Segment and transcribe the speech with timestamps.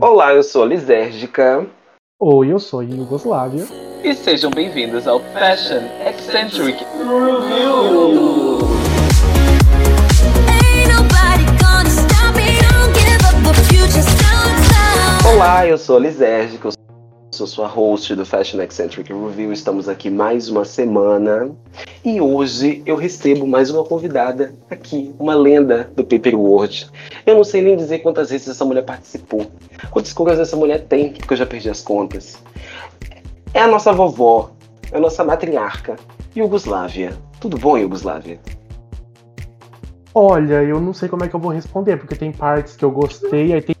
[0.00, 1.66] Olá, eu sou a Lisérgica.
[2.20, 3.64] Oi, eu sou a Yugoslávia.
[4.02, 8.60] E sejam bem-vindos ao Fashion Eccentric Review!
[15.34, 16.72] Olá, eu sou a Lisérgica, eu
[17.42, 19.52] sou sua host do Fashion Eccentric Review.
[19.52, 21.50] Estamos aqui mais uma semana
[22.04, 26.88] e hoje eu recebo mais uma convidada aqui, uma lenda do Paper World.
[27.26, 29.50] Eu não sei nem dizer quantas vezes essa mulher participou,
[29.90, 32.38] quantas coisas essa mulher tem, porque eu já perdi as contas.
[33.52, 34.52] É a nossa vovó,
[34.92, 35.96] é a nossa matriarca,
[36.36, 37.12] Yugoslávia.
[37.40, 38.38] Tudo bom, Yugoslávia?
[40.14, 42.90] Olha, eu não sei como é que eu vou responder, porque tem partes que eu
[42.92, 43.74] gostei, aí tem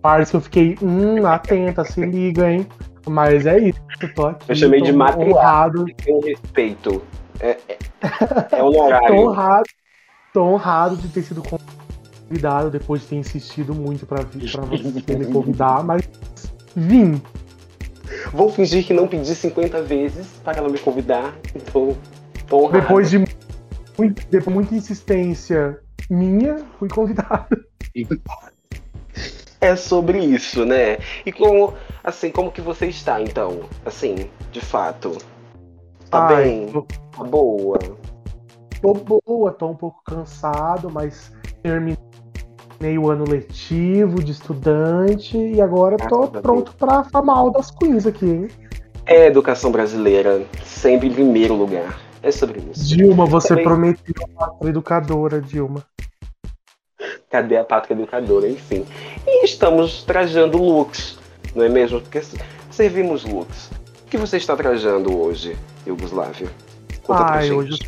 [0.00, 2.66] partes que eu fiquei, hum, atenta, se liga, hein?
[3.08, 4.44] Mas é isso, eu tô aqui.
[4.48, 7.02] Eu chamei de matriarca, com respeito.
[7.40, 7.78] É, é,
[8.52, 9.08] é um horário.
[9.08, 9.68] tô, honrado,
[10.32, 15.16] tô honrado de ter sido convidado, depois de ter insistido muito pra, vir, pra você
[15.16, 16.08] me convidar, mas
[16.76, 17.20] vim.
[18.32, 21.96] Vou fingir que não pedi 50 vezes para ela me convidar, então
[22.46, 22.80] tô honrado.
[22.80, 23.18] Depois de
[23.98, 27.64] muito, depois de muita insistência minha, fui convidado.
[29.62, 30.98] É sobre isso, né?
[31.24, 33.60] E como, assim, como que você está, então?
[33.86, 35.16] Assim, de fato.
[36.10, 36.66] Tá Ai, bem?
[36.66, 37.78] tô- Tá boa?
[38.80, 45.96] Tô boa, tô um pouco cansado, mas terminei o ano letivo de estudante e agora
[45.96, 48.48] tô Graças a pronto pra falar mal das queens aqui, hein?
[49.06, 52.00] É educação brasileira, sempre em primeiro lugar.
[52.20, 52.84] É sobre isso.
[52.96, 55.84] Dilma, você Também- prometeu a educadora, Dilma.
[57.32, 58.84] Cadê a pátria educadora, enfim.
[59.26, 61.18] E estamos trajando looks,
[61.56, 61.98] não é mesmo?
[62.00, 62.20] Porque
[62.70, 63.70] servimos looks.
[64.04, 66.48] O que você está trajando hoje, Yugoslávia?
[67.02, 67.54] Conta pra Ai, gente.
[67.54, 67.78] hoje,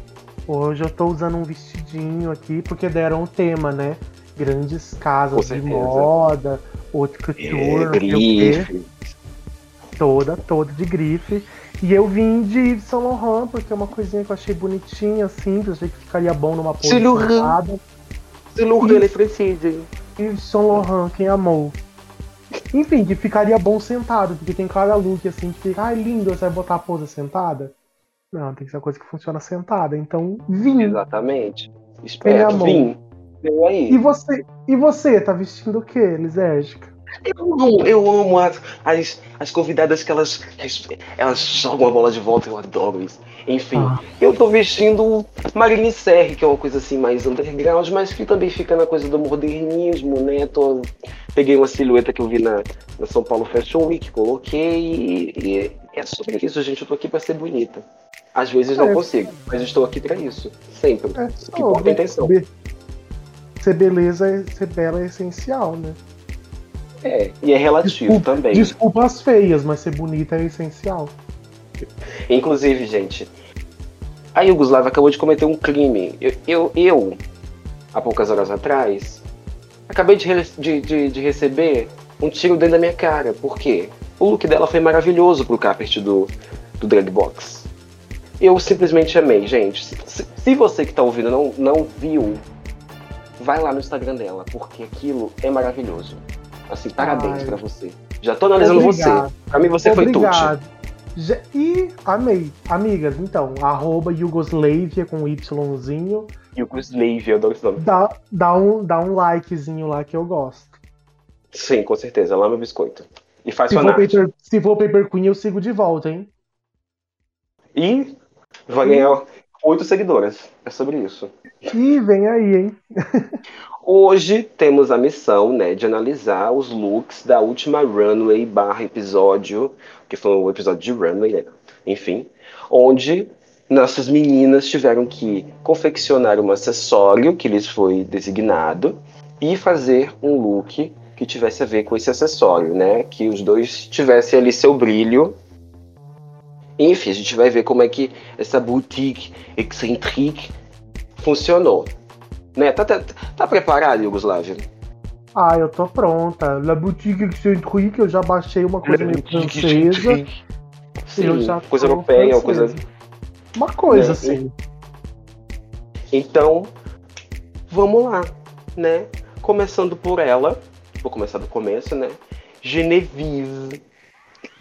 [0.49, 3.97] hoje eu tô usando um vestidinho aqui porque deram o tema, né?
[4.37, 6.59] Grandes casas de moda,
[6.93, 8.83] haute couture, É, grife.
[9.99, 11.45] toda, toda de grife.
[11.83, 15.29] E eu vim de Yves Saint Laurent, porque é uma coisinha que eu achei bonitinha,
[15.29, 16.89] simples, achei que ficaria bom numa pose
[18.57, 19.69] Não ele precisa.
[20.19, 21.73] Yves Saint Laurent, quem amou.
[22.73, 26.41] Enfim, que ficaria bom sentado, porque tem cada look assim que fica, ai lindo, você
[26.41, 27.73] vai botar a pose sentada?
[28.33, 29.97] Não, tem que ser uma coisa que funciona sentada.
[29.97, 30.83] Então, vim.
[30.83, 31.73] Exatamente.
[32.03, 32.67] Esperto, amor.
[32.67, 32.97] vim.
[33.43, 33.93] Veio aí.
[33.93, 36.93] E você, e você, tá vestindo o quê, Lisérgica?
[37.25, 40.41] Eu amo, eu amo as, as, as convidadas que elas,
[41.17, 43.21] elas jogam a bola de volta, eu adoro isso.
[43.47, 43.99] Enfim, Ah.
[44.21, 45.25] eu tô vestindo
[45.55, 49.07] Marine Serre, que é uma coisa assim mais underground, mas que também fica na coisa
[49.09, 50.47] do modernismo, né?
[50.47, 50.81] Tô,
[51.35, 52.63] peguei uma silhueta que eu vi na,
[52.99, 56.81] na São Paulo Fashion Week, coloquei e, e é sobre isso, gente.
[56.83, 57.83] Eu tô aqui pra ser bonita.
[58.35, 58.95] Às vezes não É.
[58.95, 60.51] consigo, mas estou aqui pra isso.
[60.81, 61.13] Sempre.
[61.21, 61.27] É,
[61.61, 62.27] O que é a intenção.
[62.27, 62.47] be-
[63.61, 65.93] ser beleza, é- ser bela é essencial, né?
[67.05, 68.55] É, e é relativo Desculpa, também.
[68.55, 71.09] Desculpa as feias, mas ser bonita é essencial.
[72.29, 73.29] Inclusive, gente,
[74.35, 76.15] a Yugoslávia acabou de cometer um crime.
[76.21, 77.17] Eu, eu, eu,
[77.93, 79.23] há poucas horas atrás,
[79.89, 80.27] acabei de,
[80.59, 81.89] de, de- de receber
[82.21, 83.33] um tiro dentro da minha cara.
[83.33, 83.89] Por quê?
[84.19, 86.27] O look dela foi maravilhoso pro carpet do,
[86.79, 87.65] do Drag Box.
[88.41, 89.85] Eu simplesmente amei, gente.
[89.85, 89.97] Se,
[90.37, 92.35] se- você que tá ouvindo não, não viu,
[93.41, 96.17] vai lá no Instagram dela, porque aquilo é maravilhoso.
[96.71, 97.91] Assim, parabéns pra você.
[98.23, 99.29] Já tô analisando Obrigado.
[99.29, 99.35] você.
[99.51, 100.27] Pra mim você foi tudo.
[101.55, 102.51] E amei.
[102.69, 106.27] Amigas, então, arroba Yugoslavia com Yzinho.
[106.57, 107.81] Yugoslavia, eu adoro esse nome.
[107.81, 110.79] Dá, dá, um, dá um likezinho lá que eu gosto.
[111.53, 112.37] Sim, com certeza.
[112.37, 113.05] Lá meu biscoito.
[113.45, 114.01] E faz Se for, fanart.
[114.01, 116.29] paper, se for Paper Queen, eu sigo de volta, hein?
[117.77, 118.17] E
[118.67, 119.23] vai ganhar
[119.63, 120.51] oito seguidoras.
[120.65, 121.31] É sobre isso.
[121.63, 122.77] Ih, vem aí, hein?
[123.87, 129.75] Hoje temos a missão, né, de analisar os looks da última runway barra episódio,
[130.09, 131.45] que foi um episódio de runway, né?
[131.87, 132.27] Enfim,
[132.71, 133.29] onde
[133.69, 138.99] nossas meninas tiveram que confeccionar um acessório que lhes foi designado
[139.41, 143.05] e fazer um look que tivesse a ver com esse acessório, né?
[143.05, 145.35] Que os dois tivessem ali seu brilho.
[146.79, 150.51] Enfim, a gente vai ver como é que essa boutique excentrique
[151.19, 151.85] funcionou.
[152.57, 152.73] Né?
[152.73, 153.01] Tá, tá,
[153.37, 154.57] tá preparado, Yugoslávia?
[155.35, 156.61] Ah, eu tô pronta.
[156.65, 160.11] La Boutique Excentrique, eu já baixei uma coisa meio francesa.
[160.13, 160.27] Eu
[161.07, 162.75] Sim, já coisa europeia, uma coisa.
[163.57, 164.13] Uma coisa Né?
[164.13, 164.53] assim.
[166.13, 166.63] Então,
[167.71, 168.23] vamos lá,
[168.77, 169.07] né?
[169.43, 170.59] Começando por ela.
[171.03, 172.09] Vou começar do começo, né?
[172.63, 173.83] Genevieve.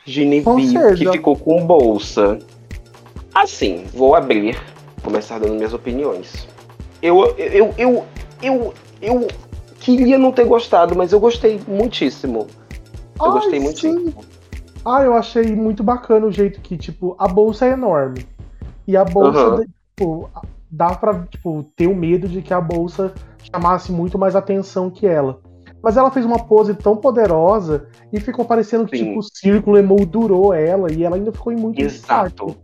[0.05, 2.39] Genevieve, seja- que ficou com bolsa.
[3.33, 4.59] Assim, vou abrir,
[5.03, 6.47] começar dando minhas opiniões.
[7.01, 8.05] Eu, eu, eu,
[8.41, 9.27] eu, eu
[9.83, 12.47] queria não ter gostado, mas eu gostei muitíssimo.
[13.19, 13.79] Eu Ai, gostei muito.
[13.79, 14.13] sim.
[14.85, 18.25] Ah, eu achei muito bacana o jeito que, tipo, a bolsa é enorme.
[18.87, 19.65] E a bolsa, Aham.
[19.95, 20.29] tipo,
[20.69, 23.13] dá pra, tipo, ter o medo de que a bolsa
[23.53, 25.39] chamasse muito mais atenção que ela.
[25.81, 29.05] Mas ela fez uma pose tão poderosa e ficou parecendo que, Sim.
[29.07, 32.41] tipo, o círculo emoldurou ela e ela ainda ficou em muito destaque.
[32.41, 32.57] Exato.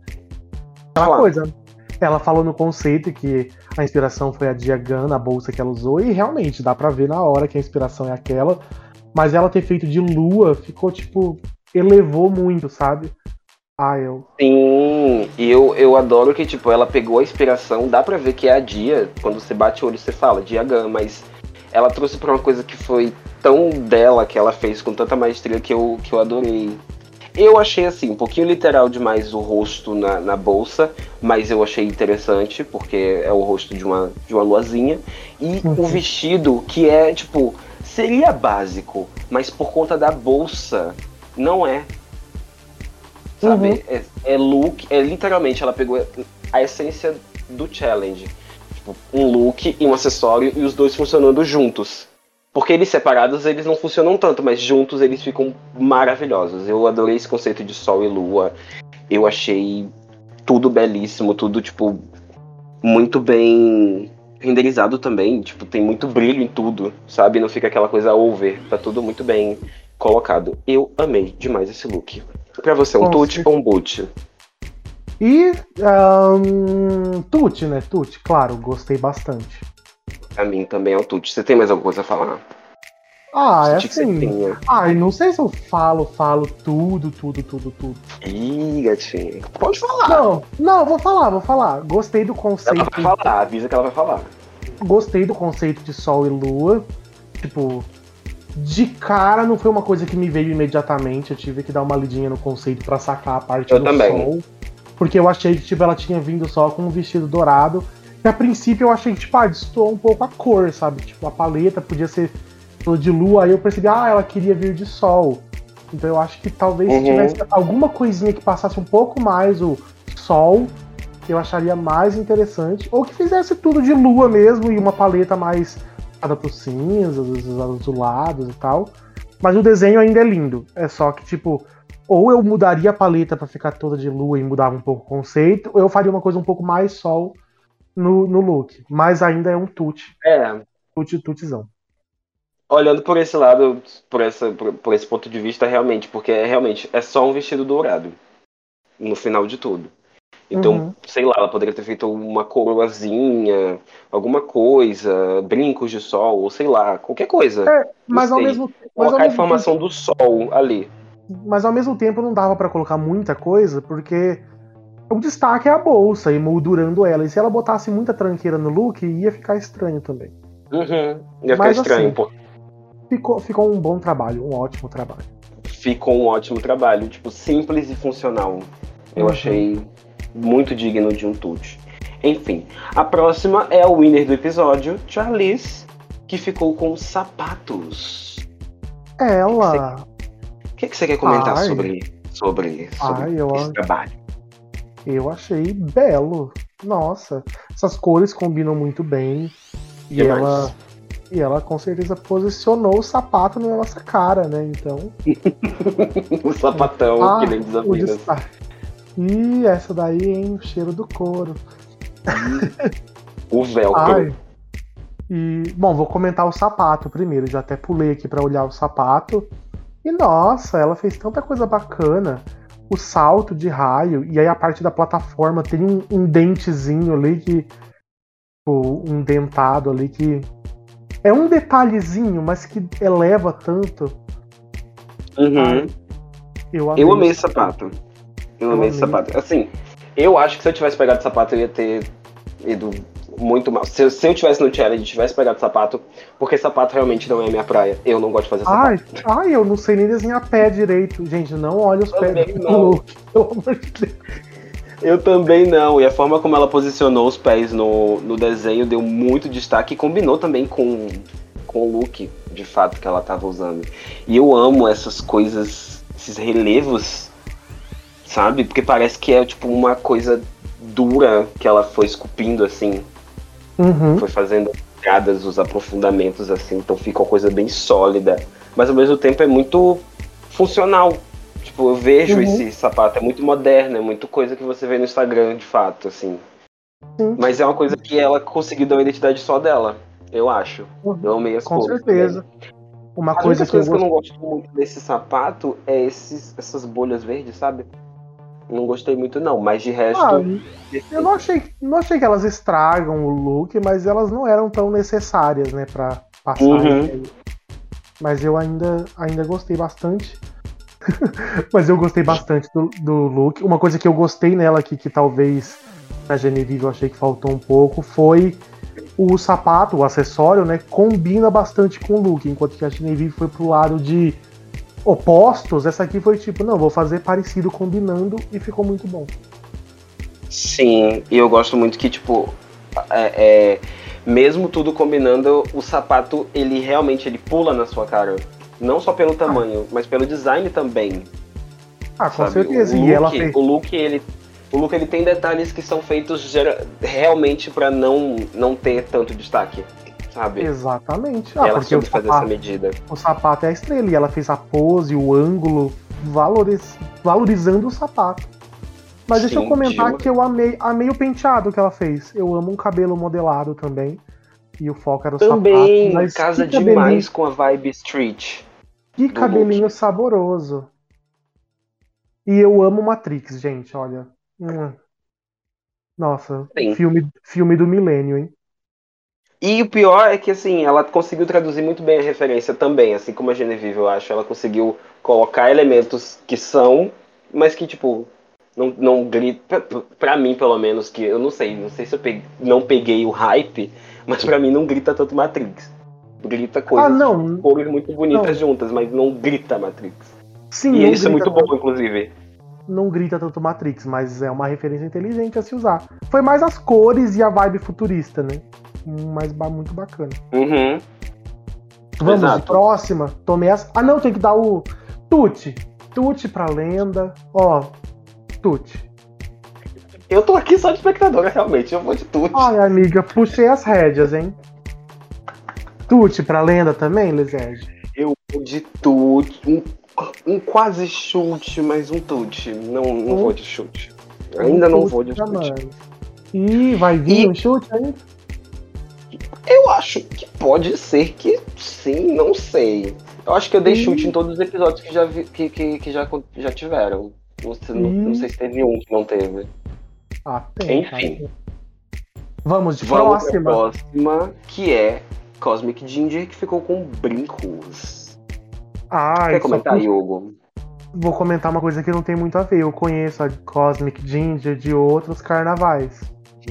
[0.90, 1.20] Aquela Claro.
[1.22, 1.54] coisa.
[2.00, 6.00] Ela falou no conceito que a inspiração foi a Diagan, a bolsa que ela usou,
[6.00, 8.58] e realmente dá pra ver na hora que a inspiração é aquela.
[9.14, 11.38] Mas ela ter feito de lua ficou, tipo,
[11.74, 13.10] elevou muito, sabe?
[13.78, 14.26] Ah, eu.
[14.38, 18.52] Sim, eu, eu adoro que, tipo, ela pegou a inspiração, dá pra ver que é
[18.52, 21.24] a Dia, quando você bate o olho você fala, Diagan, mas
[21.72, 25.58] ela trouxe pra uma coisa que foi tão dela, que ela fez com tanta maestria
[25.60, 26.76] que eu, que eu adorei.
[27.36, 30.90] Eu achei, assim, um pouquinho literal demais o rosto na, na bolsa,
[31.22, 34.98] mas eu achei interessante, porque é o rosto de uma, de uma luazinha.
[35.40, 35.74] E Uhum.
[35.78, 37.54] o vestido, que é, tipo,
[37.84, 40.94] seria básico, mas por conta da bolsa,
[41.36, 41.84] não é.
[43.40, 43.84] Sabe?
[43.88, 46.04] É, é look, é literalmente, ela pegou
[46.52, 47.14] a essência
[47.48, 48.26] do challenge.
[48.74, 52.09] Tipo, um look e um acessório e os dois funcionando juntos.
[52.52, 56.68] Porque eles separados eles não funcionam tanto, mas juntos eles ficam maravilhosos.
[56.68, 58.52] Eu adorei esse conceito de sol e lua.
[59.08, 59.88] Eu achei
[60.44, 61.98] tudo belíssimo, tudo tipo
[62.82, 64.10] muito bem
[64.40, 67.38] renderizado também, tipo, tem muito brilho em tudo, sabe?
[67.38, 69.58] Não fica aquela coisa over, tá tudo muito bem
[69.98, 70.58] colocado.
[70.66, 72.22] Eu amei demais esse look.
[72.62, 74.08] Pra você, um tute ou um boot?
[75.20, 75.52] E.
[75.82, 77.82] ahn, Tuti, né?
[77.88, 79.60] Tuti, claro, gostei bastante.
[80.40, 81.34] Pra mim também é um tute.
[81.34, 82.38] Você tem mais alguma coisa a falar?
[83.34, 84.56] Ah, é assim.
[84.66, 87.94] Ai, não sei se eu falo, falo tudo, tudo, tudo, tudo.
[88.26, 89.42] Ih, gatinha.
[89.58, 90.08] Pode falar.
[90.08, 91.82] Não, não, vou falar, vou falar.
[91.82, 92.90] Gostei do Ela conceito.
[92.90, 94.22] vai falar, avisa que ela vai falar.
[94.80, 96.86] Gostei do conceito de sol e lua.
[97.34, 97.84] Tipo,
[98.56, 101.32] de cara não foi uma coisa que me veio imediatamente.
[101.32, 104.10] Eu tive que dar uma lidinha no conceito pra sacar a parte Eu do também.
[104.10, 104.38] sol.
[104.96, 107.84] Porque eu achei que tipo, ela tinha vindo só com um vestido dourado.
[108.22, 111.02] E a princípio eu achei que, tipo, ah, destoou um pouco a cor, sabe?
[111.02, 112.30] Tipo, a paleta podia ser
[112.84, 113.44] toda de lua.
[113.44, 115.42] Aí eu percebi, ah, ela queria vir de sol.
[115.92, 117.04] Então eu acho que talvez se Uhum.
[117.04, 119.76] tivesse alguma coisinha que passasse um pouco mais o
[120.14, 120.66] sol,
[121.28, 122.88] eu acharia mais interessante.
[122.92, 125.78] Ou que fizesse tudo de lua mesmo e uma paleta mais
[126.20, 128.90] para os cinzas, os azulados e tal.
[129.40, 130.66] Mas o desenho ainda é lindo.
[130.76, 131.64] É só que, tipo,
[132.06, 135.06] ou eu mudaria a paleta pra ficar toda de lua e mudava um pouco o
[135.06, 137.32] conceito, ou eu faria uma coisa um pouco mais sol
[138.00, 138.84] no, no look.
[138.88, 140.16] Mas ainda é um tute.
[140.24, 140.60] É,
[140.94, 141.68] Tute, tutezão.
[142.68, 146.44] olhando por esse lado, por, essa, por, por esse ponto de vista, realmente, porque é,
[146.46, 148.12] realmente é só um vestido dourado
[148.98, 149.90] no final de tudo.
[150.50, 150.94] Então, Uhum.
[151.06, 153.78] sei lá, ela poderia ter feito uma coroazinha,
[154.10, 157.70] alguma coisa, brincos de sol, ou sei lá, qualquer coisa.
[157.70, 160.90] É, mas ao, mesmo, ao Colocar a informação do sol ali.
[161.28, 164.42] tempo, mas ao mesmo tempo não dava pra colocar muita coisa, porque
[165.10, 167.24] o destaque é a bolsa, emoldurando ela.
[167.24, 170.30] E se ela botasse muita tranqueira no look, ia ficar estranho também.
[170.72, 171.20] Uhum.
[171.42, 172.30] Ia ficar Mas, estranho, assim, pô.
[173.08, 175.24] Ficou, ficou um bom trabalho, um ótimo trabalho.
[175.64, 178.60] Ficou um ótimo trabalho, tipo, simples e funcional.
[179.16, 179.30] Eu Uhum.
[179.32, 179.80] achei
[180.34, 181.80] muito digno de um tute.
[182.22, 185.86] Enfim, a próxima é o winner do episódio, Charlize,
[186.28, 188.36] que ficou com sapatos.
[189.18, 189.96] Ela.
[190.72, 191.64] O que, que você quer comentar Ai.
[191.66, 192.00] sobre,
[192.30, 194.12] sobre, sobre Ai, esse acho- trabalho?
[195.06, 196.52] Eu achei belo.
[196.82, 197.42] Nossa,
[197.72, 199.50] essas cores combinam muito bem.
[200.10, 200.40] E Demais.
[200.40, 200.74] ela,
[201.30, 204.64] e ela com certeza posicionou o sapato na nossa cara, né?
[204.64, 205.12] Então,
[206.42, 208.60] o sapatão, Ah, que nem o destaque.
[209.16, 210.54] E essa daí, hein?
[210.54, 211.54] O cheiro do couro.
[213.50, 214.34] O velcro.
[215.28, 217.46] E, bom, vou comentar o sapato primeiro.
[217.46, 219.46] Já até pulei aqui pra olhar o sapato.
[220.04, 222.42] E nossa, ela fez tanta coisa bacana.
[222.90, 227.38] O salto de raio, e aí a parte da plataforma tem um, um dentezinho ali
[227.38, 227.62] que.
[227.62, 230.40] tipo, Um dentado ali que.
[231.22, 234.10] É um detalhezinho, mas que eleva tanto.
[235.38, 235.86] Uhum.
[236.72, 237.90] Eu amei, Eu amei o esse sapato.
[238.58, 239.16] Eu, Eu amei esse amei.
[239.16, 239.38] sapato.
[239.38, 239.68] Assim,
[240.16, 242.04] eu acho que se eu tivesse pegado esse sapato, eu ia ter
[242.64, 242.90] ido
[243.38, 243.84] muito mal.
[243.84, 246.00] Se, eu- se eu tivesse no challenge e tivesse pegado sapato,
[246.38, 247.98] porque sapato realmente não é minha praia.
[248.04, 249.04] Eu não gosto de fazer sapato.
[249.14, 251.24] Ai, ai, eu não sei nem desenhar pé direito.
[251.26, 253.02] Gente, não olha os pés Também não.
[253.32, 254.12] Pelo amor de Deus.
[255.02, 256.00] Eu também não.
[256.00, 259.96] E a forma como ela posicionou os pés no, no desenho deu muito destaque e
[259.96, 261.08] combinou também com,
[261.66, 263.86] com o look, de fato, que ela tava usando.
[264.28, 267.30] E eu amo essas coisas, esses relevos,
[268.26, 268.62] sabe?
[268.64, 270.42] Porque parece que é tipo uma coisa
[270.78, 273.02] dura que ela foi esculpindo assim.
[273.80, 274.18] Uhum.
[274.18, 278.36] foi fazendo as piadas, os aprofundamentos assim, então fica uma coisa bem sólida,
[278.76, 279.98] mas ao mesmo tempo é muito
[280.50, 281.16] funcional.
[281.62, 282.42] Tipo, eu vejo Uhum.
[282.42, 286.08] esse sapato, é muito moderno, é muito coisa que você vê no Instagram, de fato,
[286.08, 286.38] assim.
[287.18, 287.36] Sim.
[287.38, 289.96] Mas é uma coisa que ela conseguiu dar uma identidade só dela,
[290.32, 290.86] eu acho.
[291.22, 291.98] Eu amei as Com cores.
[291.98, 292.44] certeza.
[293.16, 294.32] Uma A coisa que eu coisa que eu gosto.
[294.32, 297.84] não gosto muito desse sapato é esses, essas bolhas verdes, sabe?
[298.70, 300.22] Não gostei muito não, mas de resto.
[300.22, 300.40] Ah,
[301.10, 304.90] eu não achei, não achei que elas estragam o look, mas elas não eram tão
[304.90, 306.64] necessárias, né, pra passar.
[306.64, 307.22] Uhum.
[308.20, 310.38] Mas eu ainda, ainda gostei bastante.
[311.72, 313.62] mas eu gostei bastante do, do look.
[313.62, 315.78] Uma coisa que eu gostei nela aqui, que talvez
[316.28, 318.56] na Genevieve eu achei que faltou um pouco, foi
[319.16, 323.48] o sapato, o acessório, né, combina bastante com o look, enquanto que a Genevieve foi
[323.48, 324.34] pro lado de
[325.04, 329.26] opostos, essa aqui foi tipo, não, vou fazer parecido combinando e ficou muito bom.
[330.48, 332.52] Sim, e eu gosto muito que, tipo,
[333.08, 333.80] é, é,
[334.26, 338.36] mesmo tudo combinando, o sapato, ele realmente ele pula na sua cara.
[338.80, 341.22] Não só pelo tamanho, mas pelo design também.
[342.18, 342.52] Ah, com sabe?
[342.52, 342.96] certeza.
[342.96, 343.54] O E look, ela fez.
[343.54, 344.22] o look, ele.
[344.72, 346.54] O look ele tem detalhes que são feitos
[347.00, 349.84] realmente pra não, não ter tanto destaque,
[350.32, 350.60] sabe?
[350.62, 351.58] Exatamente.
[351.58, 352.90] Ah, ela soube fazer essa sapato, medida.
[353.10, 355.92] o sapato é a estrela e ela fez a pose, o ângulo,
[356.24, 358.48] valoriz- valorizando o sapato.
[359.26, 362.34] Mas deixa eu Sim, comentar que eu amei, amei o penteado que ela fez.
[362.34, 364.18] Eu amo um cabelo modelado também.
[364.80, 366.14] E o foco era o Também sapato.
[366.14, 368.62] Mas casa demais com a vibe street.
[369.12, 369.92] Que cabelinho look.
[369.92, 370.88] saboroso.
[372.46, 374.26] E eu amo Matrix, gente, olha.
[374.58, 374.92] Hum.
[376.18, 376.94] Nossa, Sim.
[376.94, 378.52] filme, filme do milênio, hein?
[379.62, 383.32] E o pior é que, assim, ela conseguiu traduzir muito bem a referência também, assim
[383.32, 384.32] como a Genevieve, eu acho.
[384.32, 387.10] Ela conseguiu colocar elementos que são,
[387.52, 388.26] mas que, tipo,
[388.74, 389.84] não, não grita.
[390.18, 393.26] Pra mim, pelo menos, que eu não sei, não sei se eu peguei- não peguei
[393.26, 393.92] o hype,
[394.26, 395.90] mas pra mim não grita tanto Matrix.
[396.42, 397.58] Grita coisas, Ah, não.
[397.58, 398.68] cores muito bonitas Não.
[398.68, 400.14] juntas, mas não grita Matrix.
[400.70, 402.32] Sim, E isso é muito bom, inclusive.
[402.88, 406.02] não grita tanto Matrix, mas é uma referência inteligente a se usar.
[406.30, 408.62] Foi mais as cores e a vibe futurista, né?
[409.06, 410.30] Mas ba- muito bacana.
[410.52, 410.98] Uhum.
[412.18, 412.66] Vamos de Exato.
[412.66, 413.30] próxima.
[413.46, 413.90] Tomei as...
[413.94, 414.82] Ah, não, tem que dar o
[415.30, 415.74] Tuti.
[416.14, 417.32] Tuti pra lenda.
[417.54, 417.84] Ó,
[418.60, 419.08] Tuti.
[420.28, 421.94] Eu tô aqui só de espectadora, realmente.
[421.94, 422.56] Eu vou de tudo.
[422.56, 424.54] Ai, amiga, puxei as rédeas, hein?
[426.08, 427.86] Tuti pra lenda também, Lisege?
[428.16, 429.60] Eu vou de tute.
[429.66, 429.82] Um,
[430.54, 432.72] um quase chute, mas um tute.
[432.72, 434.12] Não, não Um- vou de chute.
[434.58, 435.88] Ainda não Tuti vou de chute.
[436.52, 438.12] Ih, vai vir E- um chute aí?
[439.66, 443.14] Eu acho que pode ser que sim, não sei.
[443.46, 444.04] Eu acho que eu dei Ih.
[444.04, 447.32] chute em todos os episódios que já, vi- que, que, que já, já tiveram.
[447.62, 449.66] Não sei, não, sei se teve um que não teve.
[450.44, 451.00] Ah, tem.
[451.02, 451.48] Enfim.
[452.64, 453.62] Vamos de Vamos próxima.
[453.70, 455.22] próxima, que é
[455.60, 458.38] Cosmic Ginger, que ficou com brincos.
[459.10, 460.54] Ai, Quer comentar, puxa- Hugo?
[461.12, 462.80] Vou comentar uma coisa que não tem muito a ver.
[462.80, 466.20] Eu conheço a Cosmic Ginger de outros carnavais.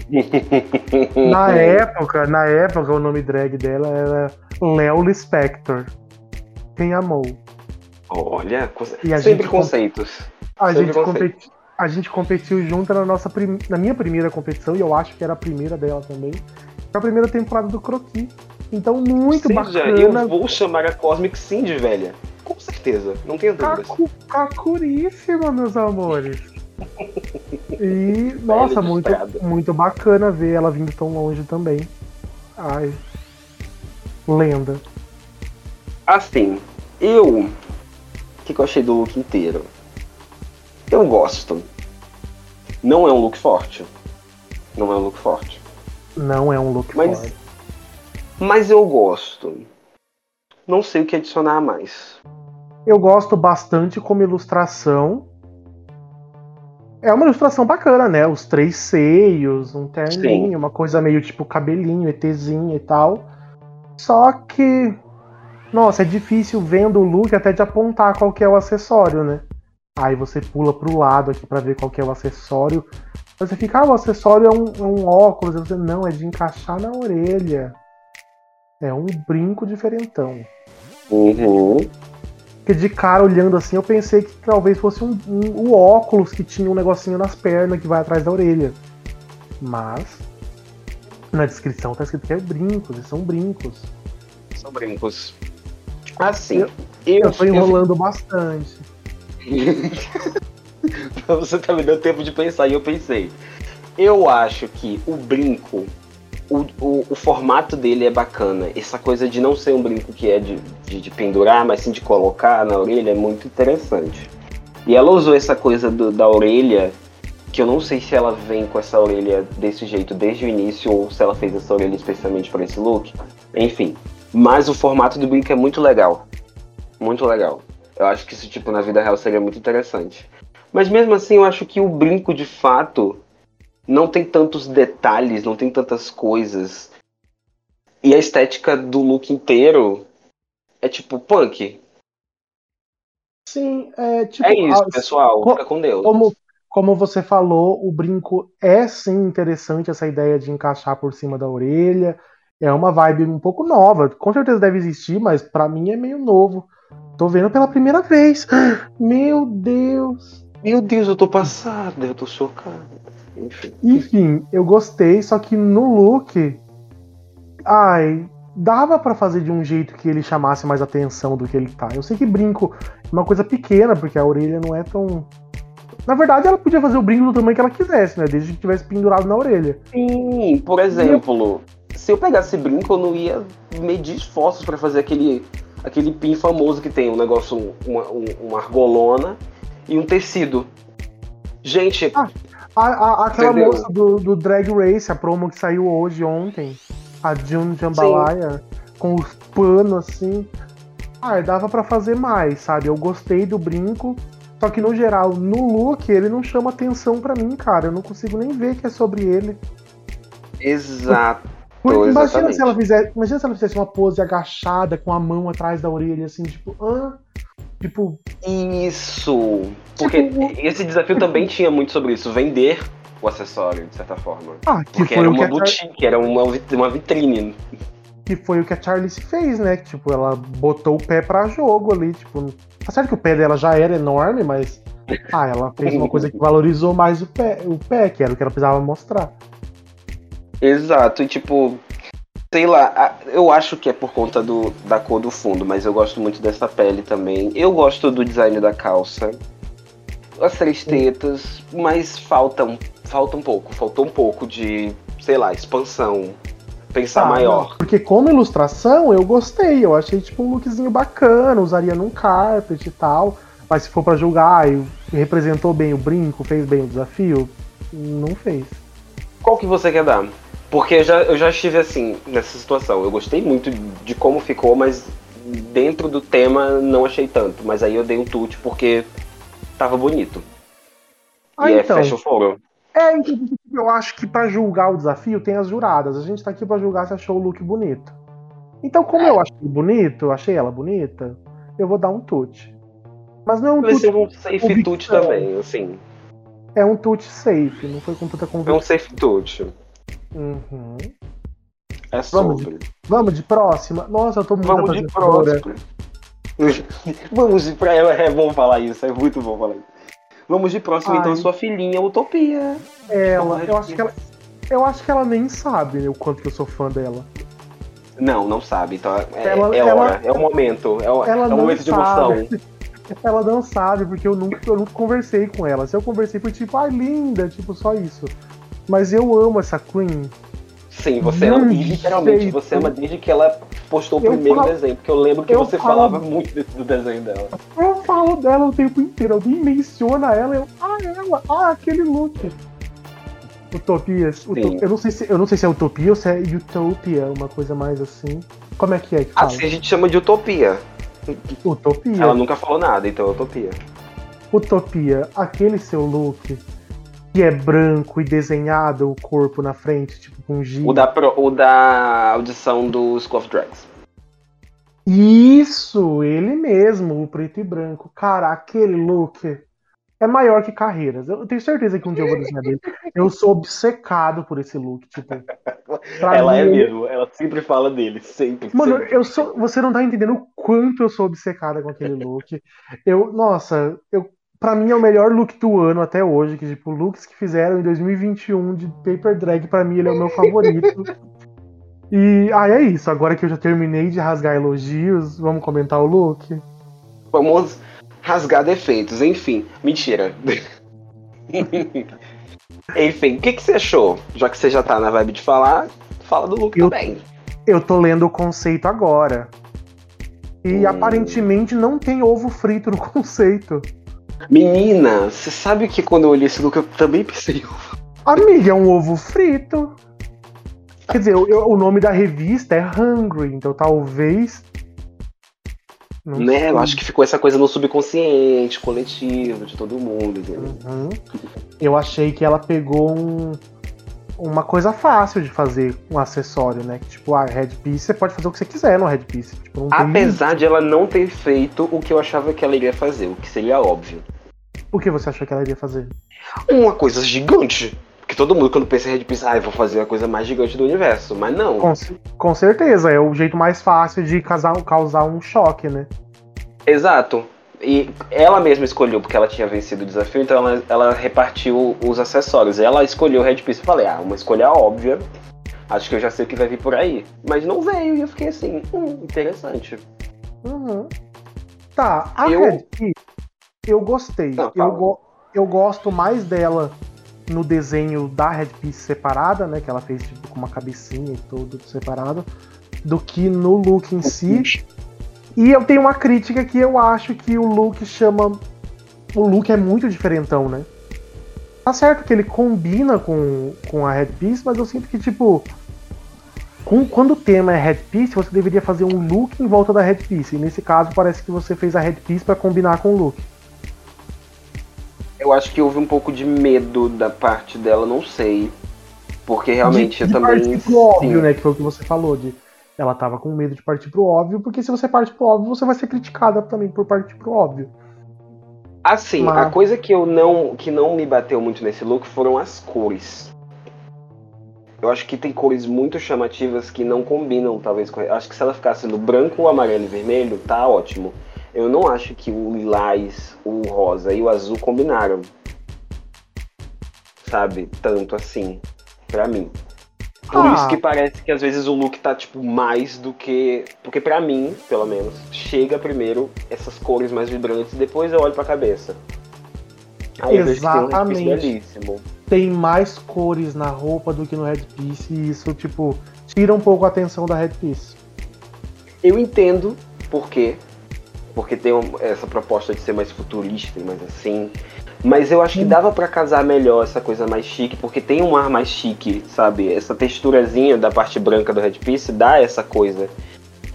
[1.29, 5.85] Na época, na época, o nome drag dela era Léo Lispector.
[6.75, 7.23] Quem amou?
[8.09, 10.21] Olha, conce- sempre conceitos.
[10.57, 11.51] A Sempre gente, competi...
[11.77, 13.57] a gente competiu junto na nossa prim...
[13.69, 16.31] na minha primeira competição, e eu acho que era a primeira dela também.
[16.31, 18.27] Foi a primeira temporada do Croqui.
[18.71, 20.21] Então, muito bacana.
[20.21, 22.13] eu vou chamar a Cosmic Cindy, velha.
[22.43, 23.87] Com certeza, não tenho dúvidas.
[23.87, 24.09] Cacu...
[24.27, 26.41] Cacuríssima, meus amores.
[27.79, 29.09] E, nossa, muito,
[29.41, 31.87] muito bacana ver ela vindo tão longe também.
[32.57, 32.93] Ai.
[34.27, 34.79] Lenda.
[36.05, 36.59] Assim,
[36.99, 37.45] eu.
[37.45, 37.49] O
[38.45, 39.65] que, que eu achei do look inteiro?
[40.91, 41.61] Eu gosto.
[42.83, 43.85] Não é um look forte.
[44.75, 45.61] Não é um look forte.
[46.17, 47.35] Não é um look Mas- forte.
[48.39, 49.65] Mas eu gosto.
[50.67, 52.19] Não sei o que adicionar a mais.
[52.85, 55.28] Eu gosto bastante como ilustração.
[57.01, 58.27] É uma ilustração bacana, né?
[58.27, 60.55] Os três seios, um terninho, Sim.
[60.55, 63.23] uma coisa meio tipo cabelinho, ETzinho e tal.
[63.97, 64.93] Só que,
[65.71, 69.41] nossa, é difícil vendo o look até de apontar qual que é o acessório, né?
[69.97, 72.85] Aí você pula pro lado aqui pra ver qual que é o acessório.
[73.37, 75.55] Você fica, ah, o acessório é um, é um óculos.
[75.55, 77.73] Você, não, é de encaixar na orelha.
[78.81, 80.39] É um brinco diferentão.
[81.09, 81.77] Uhum.
[82.59, 86.43] Porque de cara olhando assim, eu pensei que talvez fosse um, um- o óculos que
[86.43, 88.71] tinha um negocinho nas pernas que vai atrás da orelha.
[89.61, 90.05] Mas
[91.31, 93.81] na descrição tá escrito que é brincos, e são brincos.
[94.55, 95.33] São brincos.
[96.19, 96.69] Assim, Eu-
[97.05, 98.77] eu, Eu tô enrolando bastante.
[101.27, 103.29] Você tá me dando tempo de pensar e eu pensei.
[103.97, 105.85] Eu acho que o brinco
[106.49, 108.69] o, o, o, formato dele é bacana.
[108.75, 111.91] Essa coisa de não ser um brinco que é de, de, de, pendurar, mas sim
[111.91, 114.29] de colocar na orelha é muito interessante.
[114.87, 116.91] E ela usou essa coisa do, da orelha,
[117.51, 120.91] que eu não sei se ela vem com essa orelha desse jeito desde o início
[120.91, 123.13] ou se ela fez essa orelha especialmente para esse look.
[123.55, 123.95] Enfim.
[124.33, 126.27] Mas o formato do brinco é muito legal.
[126.99, 127.61] Muito legal.
[127.97, 130.29] Eu acho que isso, tipo, na vida real seria muito interessante.
[130.71, 133.17] Mas mesmo assim, eu acho que o brinco, de fato,
[133.89, 136.91] não tem tantos detalhes, não tem tantas coisas.
[138.03, 140.05] E a estética do look inteiro
[140.79, 141.81] é tipo punk.
[143.49, 144.47] Sim, é tipo.
[144.47, 145.41] É isso, pessoal.
[145.41, 146.03] Co fica com Deus.
[146.03, 146.35] Como,
[146.69, 151.49] como você falou, o brinco é sim interessante essa ideia de encaixar por cima da
[151.49, 152.17] orelha.
[152.61, 154.07] É uma vibe um pouco nova.
[154.07, 156.67] Com certeza deve existir, mas para mim é meio novo.
[157.17, 158.45] Tô vendo pela primeira vez.
[158.99, 160.45] Meu Deus.
[160.63, 162.99] Meu Deus, eu tô passada, eu tô chocado.
[163.37, 163.73] Enfim.
[163.83, 166.59] Enfim, eu gostei, só que no look.
[167.65, 171.69] Ai, dava para fazer de um jeito que ele chamasse mais atenção do que ele
[171.69, 171.89] tá.
[171.93, 175.25] Eu sei que brinco é uma coisa pequena, porque a orelha não é tão.
[176.05, 178.25] Na verdade, ela podia fazer o brinco do tamanho que ela quisesse, né?
[178.25, 179.79] Desde que tivesse pendurado na orelha.
[179.91, 181.61] Sim, por exemplo, eu...
[181.95, 183.43] se eu pegasse brinco, eu não ia
[183.79, 185.45] medir esforços para fazer aquele,
[185.83, 188.03] aquele pin famoso que tem um negócio, uma,
[188.41, 189.37] uma argolona
[189.87, 190.65] e um tecido.
[191.61, 192.11] Gente.
[192.15, 192.29] Ah,
[192.79, 193.71] a, a, aquela entendeu?
[193.71, 196.77] moça do, do, Drag Race, a promo que saiu hoje, ontem,
[197.23, 198.59] a June Jambalaya, Sim.
[198.97, 200.47] com os panos assim.
[201.21, 202.87] Ah, dava para fazer mais, sabe?
[202.87, 204.15] Eu gostei do brinco.
[204.59, 207.87] Só que no geral, no look, ele não chama atenção para mim, cara.
[207.87, 209.57] Eu não consigo nem ver que é sobre ele.
[210.59, 211.47] Exato.
[211.83, 215.81] imagina se ela fizesse, imagina se ela fizesse uma pose agachada com a mão atrás
[215.81, 217.17] da orelha, assim, tipo, ah,
[217.79, 218.19] Tipo.
[218.45, 219.61] Isso!
[219.97, 222.79] Porque tipo, esse desafio também tinha muito sobre isso, vender
[223.21, 224.55] o acessório, de certa forma.
[224.65, 227.55] Ah, que Porque foi era uma boutique, era uma, uma vitrine.
[228.25, 229.77] Que foi o que a Charlie fez, né?
[229.77, 232.53] Tipo, ela botou o pé pra jogo ali, tipo.
[232.85, 234.83] Tá certo que o pé dela já era enorme, mas.
[235.33, 238.35] Ah, ela fez uma coisa que valorizou mais o pé, o pé, que era o
[238.35, 239.33] que ela precisava mostrar.
[240.61, 241.79] Exato, e tipo,
[242.51, 245.93] Sei lá, eu acho que é por conta do, da cor do fundo, mas eu
[245.93, 247.51] gosto muito dessa pele também.
[247.53, 249.29] Eu gosto do design da calça.
[250.41, 256.33] As três tetas, mas faltam, falta um pouco, faltou um pouco de, sei lá, expansão.
[256.91, 257.77] Pensar ah, maior.
[257.77, 259.85] Porque como ilustração, eu gostei.
[259.85, 263.37] Eu achei tipo um lookzinho bacana, usaria num carpet e tal.
[263.69, 264.65] Mas se for para julgar,
[265.13, 267.47] representou bem o brinco, fez bem o desafio,
[267.93, 268.65] não fez.
[269.39, 270.25] Qual que você quer dar?
[270.69, 273.03] Porque eu já, eu já estive assim, nessa situação.
[273.03, 275.07] Eu gostei muito de como ficou, mas
[275.73, 277.63] dentro do tema não achei tanto.
[277.63, 279.03] Mas aí eu dei um tute porque
[279.77, 280.43] tava bonito.
[281.57, 281.97] Ah, e então.
[281.97, 282.59] é fecha o fogo.
[282.93, 283.13] É,
[283.73, 286.17] eu acho que para julgar o desafio tem as juradas.
[286.17, 288.13] A gente tá aqui para julgar se achou o look bonito.
[288.83, 289.29] Então, como é.
[289.29, 291.37] eu achei bonito, achei ela bonita,
[291.77, 292.73] eu vou dar um tute.
[293.45, 295.99] Mas não é um Vai ser um safe tute também, assim.
[296.75, 298.71] É um tute safe, não foi com tanta conversa.
[298.71, 299.67] É um safe tute.
[300.33, 300.97] Uhum.
[302.11, 302.63] É sobre.
[302.63, 304.07] Vamos de, vamos de próxima?
[304.07, 305.75] Nossa, eu tô muito Vamos de próxima.
[307.31, 309.85] vamos de pra ela, é bom falar isso, é muito bom falar isso.
[310.47, 311.31] Vamos de próxima, então, Ai.
[311.31, 312.77] então, sua filhinha, Utopia.
[313.07, 314.13] Ela, eu acho que ela.
[314.69, 317.25] Eu acho que ela nem sabe né, o quanto que eu sou fã dela.
[318.19, 318.97] Não, não sabe.
[318.97, 320.97] Então é, ela, é hora, ela, é o momento.
[321.01, 322.33] É o, é o momento de emoção.
[323.23, 325.87] Ela não sabe, porque eu nunca, eu nunca conversei com ela.
[325.87, 328.27] Se eu conversei, foi tipo, ai, linda, tipo, só isso.
[328.89, 330.27] Mas eu amo essa Queen.
[330.89, 334.95] Sim, você ama, literalmente, você ama desde que ela postou o eu primeiro falo, desenho,
[334.95, 337.47] porque eu lembro que eu você falo, falava muito do desenho dela.
[337.77, 342.51] Eu falo dela o tempo inteiro, alguém menciona ela, eu, ah, ela, ah, aquele look.
[343.73, 346.39] Utopia, Utopia, eu não sei se eu não sei se é utopia ou se é
[346.55, 348.39] utopia, uma coisa mais assim.
[348.75, 349.47] Como é que é que fala?
[349.47, 350.79] Assim a gente chama de utopia.
[351.63, 352.23] Utopia.
[352.23, 353.69] Ela nunca falou nada, então é utopia.
[354.51, 356.57] Utopia, aquele seu look
[357.33, 360.83] que é branco e desenhado o corpo na frente, tipo com giz.
[360.85, 363.87] O da, o da audição do School of Drags.
[365.05, 368.11] Isso, ele mesmo, o preto e branco.
[368.13, 369.39] Cara, aquele look
[370.19, 371.27] é maior que carreiras.
[371.29, 372.79] Eu tenho certeza que um dia eu vou desenhar dele.
[373.15, 375.33] Eu sou obcecado por esse look, tipo.
[376.21, 378.69] Ela é mim, é mesmo, ela sempre fala dele, sempre.
[378.73, 379.15] Mano, sempre.
[379.15, 379.57] eu sou.
[379.57, 382.61] Você não tá entendendo o quanto eu sou obcecada com aquele look.
[383.05, 386.91] Eu, nossa, eu Pra mim é o melhor look do ano até hoje, que tipo,
[386.91, 391.03] looks que fizeram em 2021 de Paper Drag, pra mim ele é o meu favorito.
[392.11, 396.05] e ah, é isso, agora que eu já terminei de rasgar elogios, vamos comentar o
[396.05, 396.61] look?
[397.31, 397.79] Vamos
[398.21, 399.65] rasgar defeitos, enfim.
[399.81, 400.33] Mentira.
[402.97, 404.19] enfim, o que, que você achou?
[404.35, 405.87] Já que você já tá na vibe de falar,
[406.23, 407.17] fala do look Eu- também.
[407.65, 409.47] Eu tô lendo o conceito agora.
[410.65, 410.89] E Hum.
[410.89, 413.81] aparentemente não tem ovo frito no conceito.
[414.49, 417.63] Menina, você sabe que quando eu olhei esse look eu também pensei.
[418.25, 419.95] Amiga, é um ovo frito.
[421.09, 424.63] Quer dizer, eu- o nome da revista é Hungry, então talvez.
[426.23, 426.59] Não Né?
[426.59, 426.69] sei.
[426.69, 430.75] Eu acho que ficou essa coisa no subconsciente, coletivo, de todo mundo, entendeu?
[430.85, 431.09] Uhum.
[431.81, 433.51] Eu achei que ela pegou um-
[434.39, 436.99] uma coisa fácil de fazer um acessório, né?
[436.99, 439.55] Que, tipo, a headpiece você pode fazer o que você quiser no headpiece.
[439.57, 443.27] Tipo, Apesar de ela não ter feito o que eu achava que ela iria fazer,
[443.27, 444.23] o que seria óbvio.
[444.91, 446.07] O que você achou que ela iria fazer?
[446.69, 447.97] Uma coisa gigante.
[448.21, 450.77] Porque todo mundo, quando pensa em headpiece, ah, eu vou fazer a coisa mais gigante
[450.77, 451.35] do universo.
[451.35, 451.79] Mas não.
[451.79, 451.93] Com,
[452.37, 456.07] com certeza, é o jeito mais fácil de causar, causar um choque, né?
[456.85, 457.43] Exato.
[457.81, 462.19] E ela mesma escolheu, porque ela tinha vencido o desafio, então ela, ela repartiu os
[462.19, 462.77] acessórios.
[462.79, 463.79] Ela escolheu o headpiece.
[463.79, 465.17] Eu falei, ah, uma escolha óbvia.
[465.89, 467.25] Acho que eu já sei o que vai vir por aí.
[467.47, 469.97] Mas não veio, e eu fiquei assim, hum, interessante.
[470.63, 471.07] Uhum.
[471.95, 473.13] Tá, a Eu- headpiece,
[473.87, 474.49] eu gostei.
[474.51, 475.19] Não, eu, go-
[475.55, 476.91] eu gosto mais dela
[477.49, 479.81] no desenho da headpiece separada, né?
[479.81, 482.45] Que ela fez tipo, com uma cabecinha e tudo separado,
[483.03, 484.83] do que no look em si.
[485.59, 488.57] E eu tenho uma crítica que eu acho que o look chama.
[489.35, 490.85] O look é muito diferentão, né?
[491.83, 495.61] Tá certo que ele combina com, com a headpiece, mas eu sinto que, tipo.
[496.85, 500.55] com- quando o tema é headpiece, você deveria fazer um look em volta da headpiece.
[500.55, 503.37] E nesse caso, parece que você fez a headpiece pra combinar com o look.
[505.37, 508.71] Eu acho que houve um pouco de medo da parte dela, não sei.
[509.45, 510.61] Porque realmente de, eu de também.
[510.61, 511.53] partir pro óbvio, né?
[511.53, 512.37] Que foi o que você falou.
[512.37, 512.55] De,
[512.99, 515.85] ela tava com medo de partir pro óbvio, porque se você parte pro óbvio, você
[515.85, 517.89] vai ser criticada também por partir pro óbvio.
[519.01, 522.57] Assim, Mas- a coisa que eu não que não me bateu muito nesse look foram
[522.57, 523.55] as cores.
[525.01, 528.19] Eu acho que tem cores muito chamativas que não combinam, talvez, com.
[528.19, 531.31] Acho que se ela ficasse no branco, amarelo e vermelho, tá ótimo.
[531.73, 535.39] Eu não acho que o lilás, o rosa e o azul combinaram.
[537.45, 537.89] Sabe?
[538.01, 538.81] Tanto assim,
[539.27, 539.71] pra mim.
[540.51, 540.73] Por Ah.
[540.73, 543.85] isso que parece que às vezes o look tá, tipo, mais do que.
[544.03, 548.53] Porque pra mim, pelo menos, chega primeiro essas cores mais vibrantes e depois eu olho
[548.53, 549.15] pra cabeça.
[550.41, 551.43] Aí eu vejo que tem um Exatamente.
[551.45, 552.19] belíssimo.
[552.47, 557.05] Tem mais cores na roupa do que no headpiece, e isso, tipo, tira um pouco
[557.05, 558.15] a atenção da headpiece.
[559.23, 559.95] Eu entendo
[560.31, 560.75] por quê.
[561.53, 564.71] Porque tem essa proposta de ser mais futurista e mais assim.
[565.23, 568.55] Mas eu acho que dava pra casar melhor essa coisa mais chique, porque tem um
[568.55, 569.91] ar mais chique, sabe?
[569.91, 573.29] Essa texturazinha da parte branca do headpiece dá essa coisa.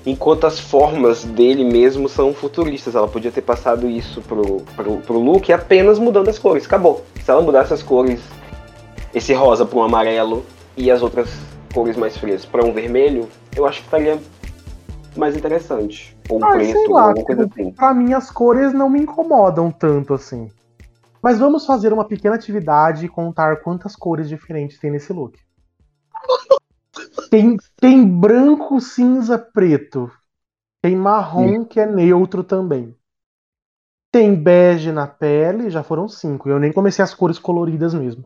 [0.04, 2.94] Enquanto as formas dele mesmo são futuristas.
[2.94, 6.66] Ela podia ter passado isso pro, pro, pro look apenas mudando as cores.
[6.66, 7.02] Acabou.
[7.24, 8.20] Se ela mudasse as cores,
[9.14, 10.44] esse rosa pra um amarelo
[10.76, 11.30] e as outras
[11.72, 14.18] cores mais frias pra um vermelho, eu acho que faria
[15.16, 16.14] mais interessante.
[16.28, 17.70] Ou Ah, sei preto, lá, ou alguma coisa assim.
[17.70, 20.50] Pra mim, as cores não me incomodam tanto assim.
[21.24, 25.40] Mas vamos fazer uma pequena atividade e contar quantas cores diferentes tem nesse look.
[27.30, 30.10] Tem, tem branco, cinza, preto.
[30.80, 32.94] Tem marrom, que é neutro também.
[34.12, 36.48] Tem bege na pele, já foram cinco.
[36.48, 38.24] Eu nem comecei as cores coloridas mesmo.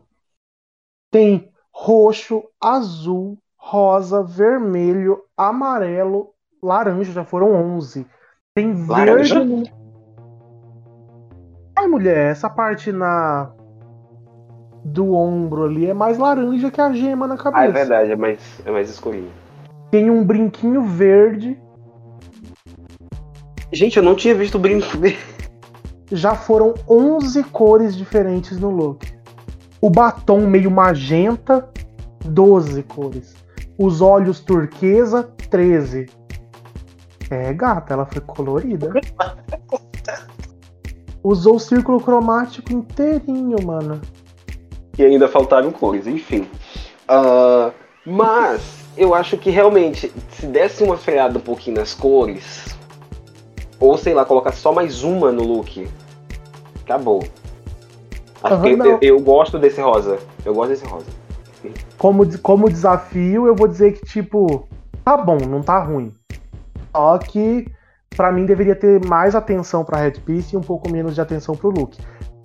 [1.09, 8.05] Tem roxo, azul, rosa, vermelho, amarelo, laranja, já foram onze.
[8.53, 9.43] Tem Laranja?
[9.43, 9.78] verde.
[11.79, 13.49] Ai, mulher, essa parte na
[14.83, 17.61] do ombro ali é mais laranja que a gema na cabeça.
[17.61, 19.31] Ah, é verdade, é mais, é mais escurinho.
[19.89, 21.57] Tem um brinquinho verde.
[23.71, 24.87] Gente, eu não tinha visto o brinco
[26.11, 29.07] Já foram 11 cores diferentes no look.
[29.79, 31.69] O batom meio magenta,
[32.25, 33.37] 12 cores.
[33.77, 36.07] Os olhos turquesa, 13.
[37.29, 38.91] É, gata, ela foi colorida.
[41.23, 43.99] Usou o círculo cromático inteirinho, mano.
[44.97, 46.47] e ainda faltaram cores, enfim.
[47.07, 47.71] Ah,
[48.05, 52.75] mas eu acho que realmente, se desse uma freada um pouquinho nas cores,
[53.79, 55.87] ou sei lá, colocar só mais uma no look,
[56.83, 57.23] acabou.
[58.41, 60.17] Que eu, eu- gosto desse rosa.
[60.45, 61.05] Eu gosto desse rosa.
[61.97, 64.67] Como, como desafio, eu vou dizer que, tipo,
[65.03, 66.13] tá bom, não tá ruim.
[66.95, 67.67] Só que,
[68.19, 71.69] pra mim, deveria ter mais atenção pra headpiece e um pouco menos de atenção pro
[71.69, 71.97] look.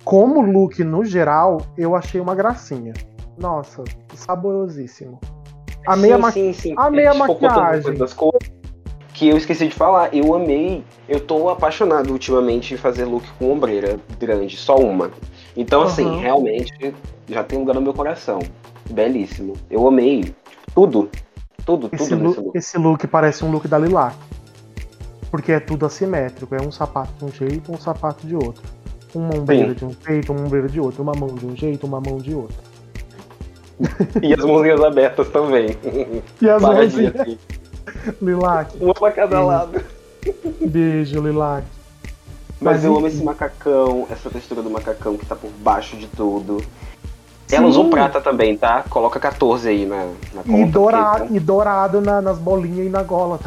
[0.05, 2.93] Como look, no geral, eu achei uma gracinha.
[3.37, 3.83] Nossa,
[4.13, 5.19] saborosíssimo.
[5.85, 6.73] Amei a sim, ma- sim, sim.
[6.77, 7.97] amei a tanto maquiagem.
[8.15, 8.49] cores
[9.13, 13.51] Que eu esqueci de falar, eu amei, eu tô apaixonado ultimamente em fazer look com
[13.51, 15.11] ombreira grande, só uma.
[15.57, 16.19] Então, assim, Aham.
[16.21, 16.95] realmente
[17.27, 18.39] já tem um lugar no meu coração.
[18.89, 19.55] Belíssimo.
[19.69, 20.33] Eu amei
[20.73, 21.09] tudo.
[21.65, 22.57] Tudo, Esse tudo nesse look, look.
[22.57, 24.15] esse look parece um look da Lilac.
[25.31, 26.55] Porque é tudo assimétrico.
[26.55, 28.63] É um sapato de um jeito, um sapato de outro.
[29.13, 31.01] Uma ombreira de um jeito, uma ombreira de outro.
[31.03, 32.55] Uma mão de um jeito, uma mão de outro.
[34.21, 35.77] E as mãozinhas abertas também.
[36.41, 37.15] E as mãozinhas.
[37.19, 37.37] assim.
[38.21, 38.75] Lilac.
[38.81, 39.45] Uma pra cada Sim.
[39.45, 39.81] lado.
[40.61, 41.65] Beijo, Lilac.
[42.61, 46.07] Mas, Mas eu amo esse macacão, essa textura do macacão que tá por baixo de
[46.07, 46.57] tudo.
[47.51, 47.69] Ela Sim.
[47.69, 48.83] usou prata também, tá?
[48.89, 50.57] Coloca 14 aí na, na conta.
[50.57, 53.39] E dourado, porque- e dourado na- nas bolinhas e na gola.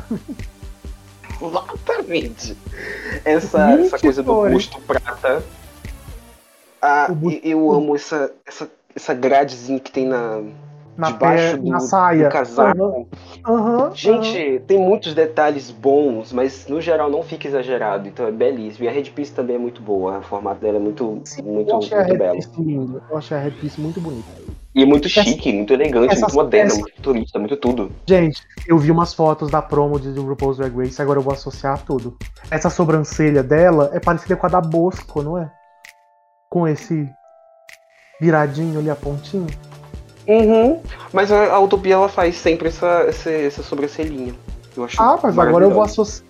[1.47, 2.57] Exatamente.
[3.25, 5.43] Essa, Gente, essa coisa do busto prata.
[6.81, 7.09] Ah,
[7.43, 10.43] eu amo essa, essa, essa gradezinha que tem na,
[10.99, 12.25] Na, debaixo pé, do, na saia.
[12.29, 12.83] do casaco.
[12.83, 13.07] Aham,
[13.47, 13.95] aham.
[13.95, 18.85] Gente, tem muitos detalhes bons, mas no geral não fica exagerado, então é belíssimo.
[18.85, 21.77] E a headpiece também é muito boa, o formato dela é muito, Sim, muito, eu
[21.77, 22.41] a muito belo.
[22.59, 23.03] linda.
[23.09, 24.27] Eu achei a headpiece muito bonita.
[24.75, 27.91] E é muito chique, muito elegante, essas muito moderna, peças- muito futurista, muito tudo.
[28.09, 31.83] Gente, eu vi umas fotos da promo de RuPaul's Drag Race, agora eu vou associar
[31.85, 32.17] tudo.
[32.51, 35.49] Essa sobrancelha dela é parecida com a da Bosco, não é?
[36.51, 37.09] Com esse
[38.21, 39.47] viradinho ali, a pontinha.
[40.29, 40.79] Uhum.
[41.13, 44.35] Mas a, a Utopia ela faz sempre essa, essa, essa sobrancelhinha.
[44.77, 45.85] Eu acho Ah, mas agora eu, vou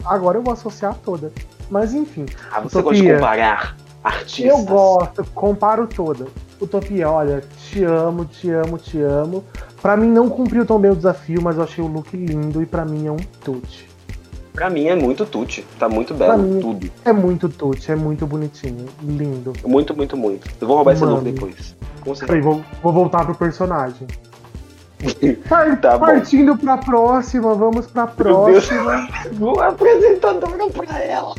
[0.05, 1.33] agora eu vou associar toda.
[1.69, 3.15] Mas enfim, Ah, você gosta de Utopia.
[3.17, 4.45] comparar artistas.
[4.47, 6.27] eu gosto, comparo toda.
[6.61, 9.45] Utopia, olha, te amo, te amo, te amo.
[9.83, 12.67] Pra mim não cumpriu tão bem o desafio, mas eu achei o look lindo e
[12.67, 13.89] pra mim é um tute.
[14.59, 15.65] Pra mim é muito tutti.
[15.79, 16.91] Tá muito belo, tudo.
[17.05, 19.53] É muito tute, é muito bonitinho, lindo.
[19.65, 20.49] Muito, muito, muito.
[20.61, 21.33] Eu vou roubar esse look Mano.
[21.33, 21.77] depois.
[22.01, 22.41] Com Peraí, certeza.
[22.43, 24.09] vou, vou voltar pro personagem.
[25.81, 26.07] Tá bom.
[26.07, 29.07] partindo pra próxima, vamos pra próxima.
[29.35, 31.37] Vou apresentadora pra ela.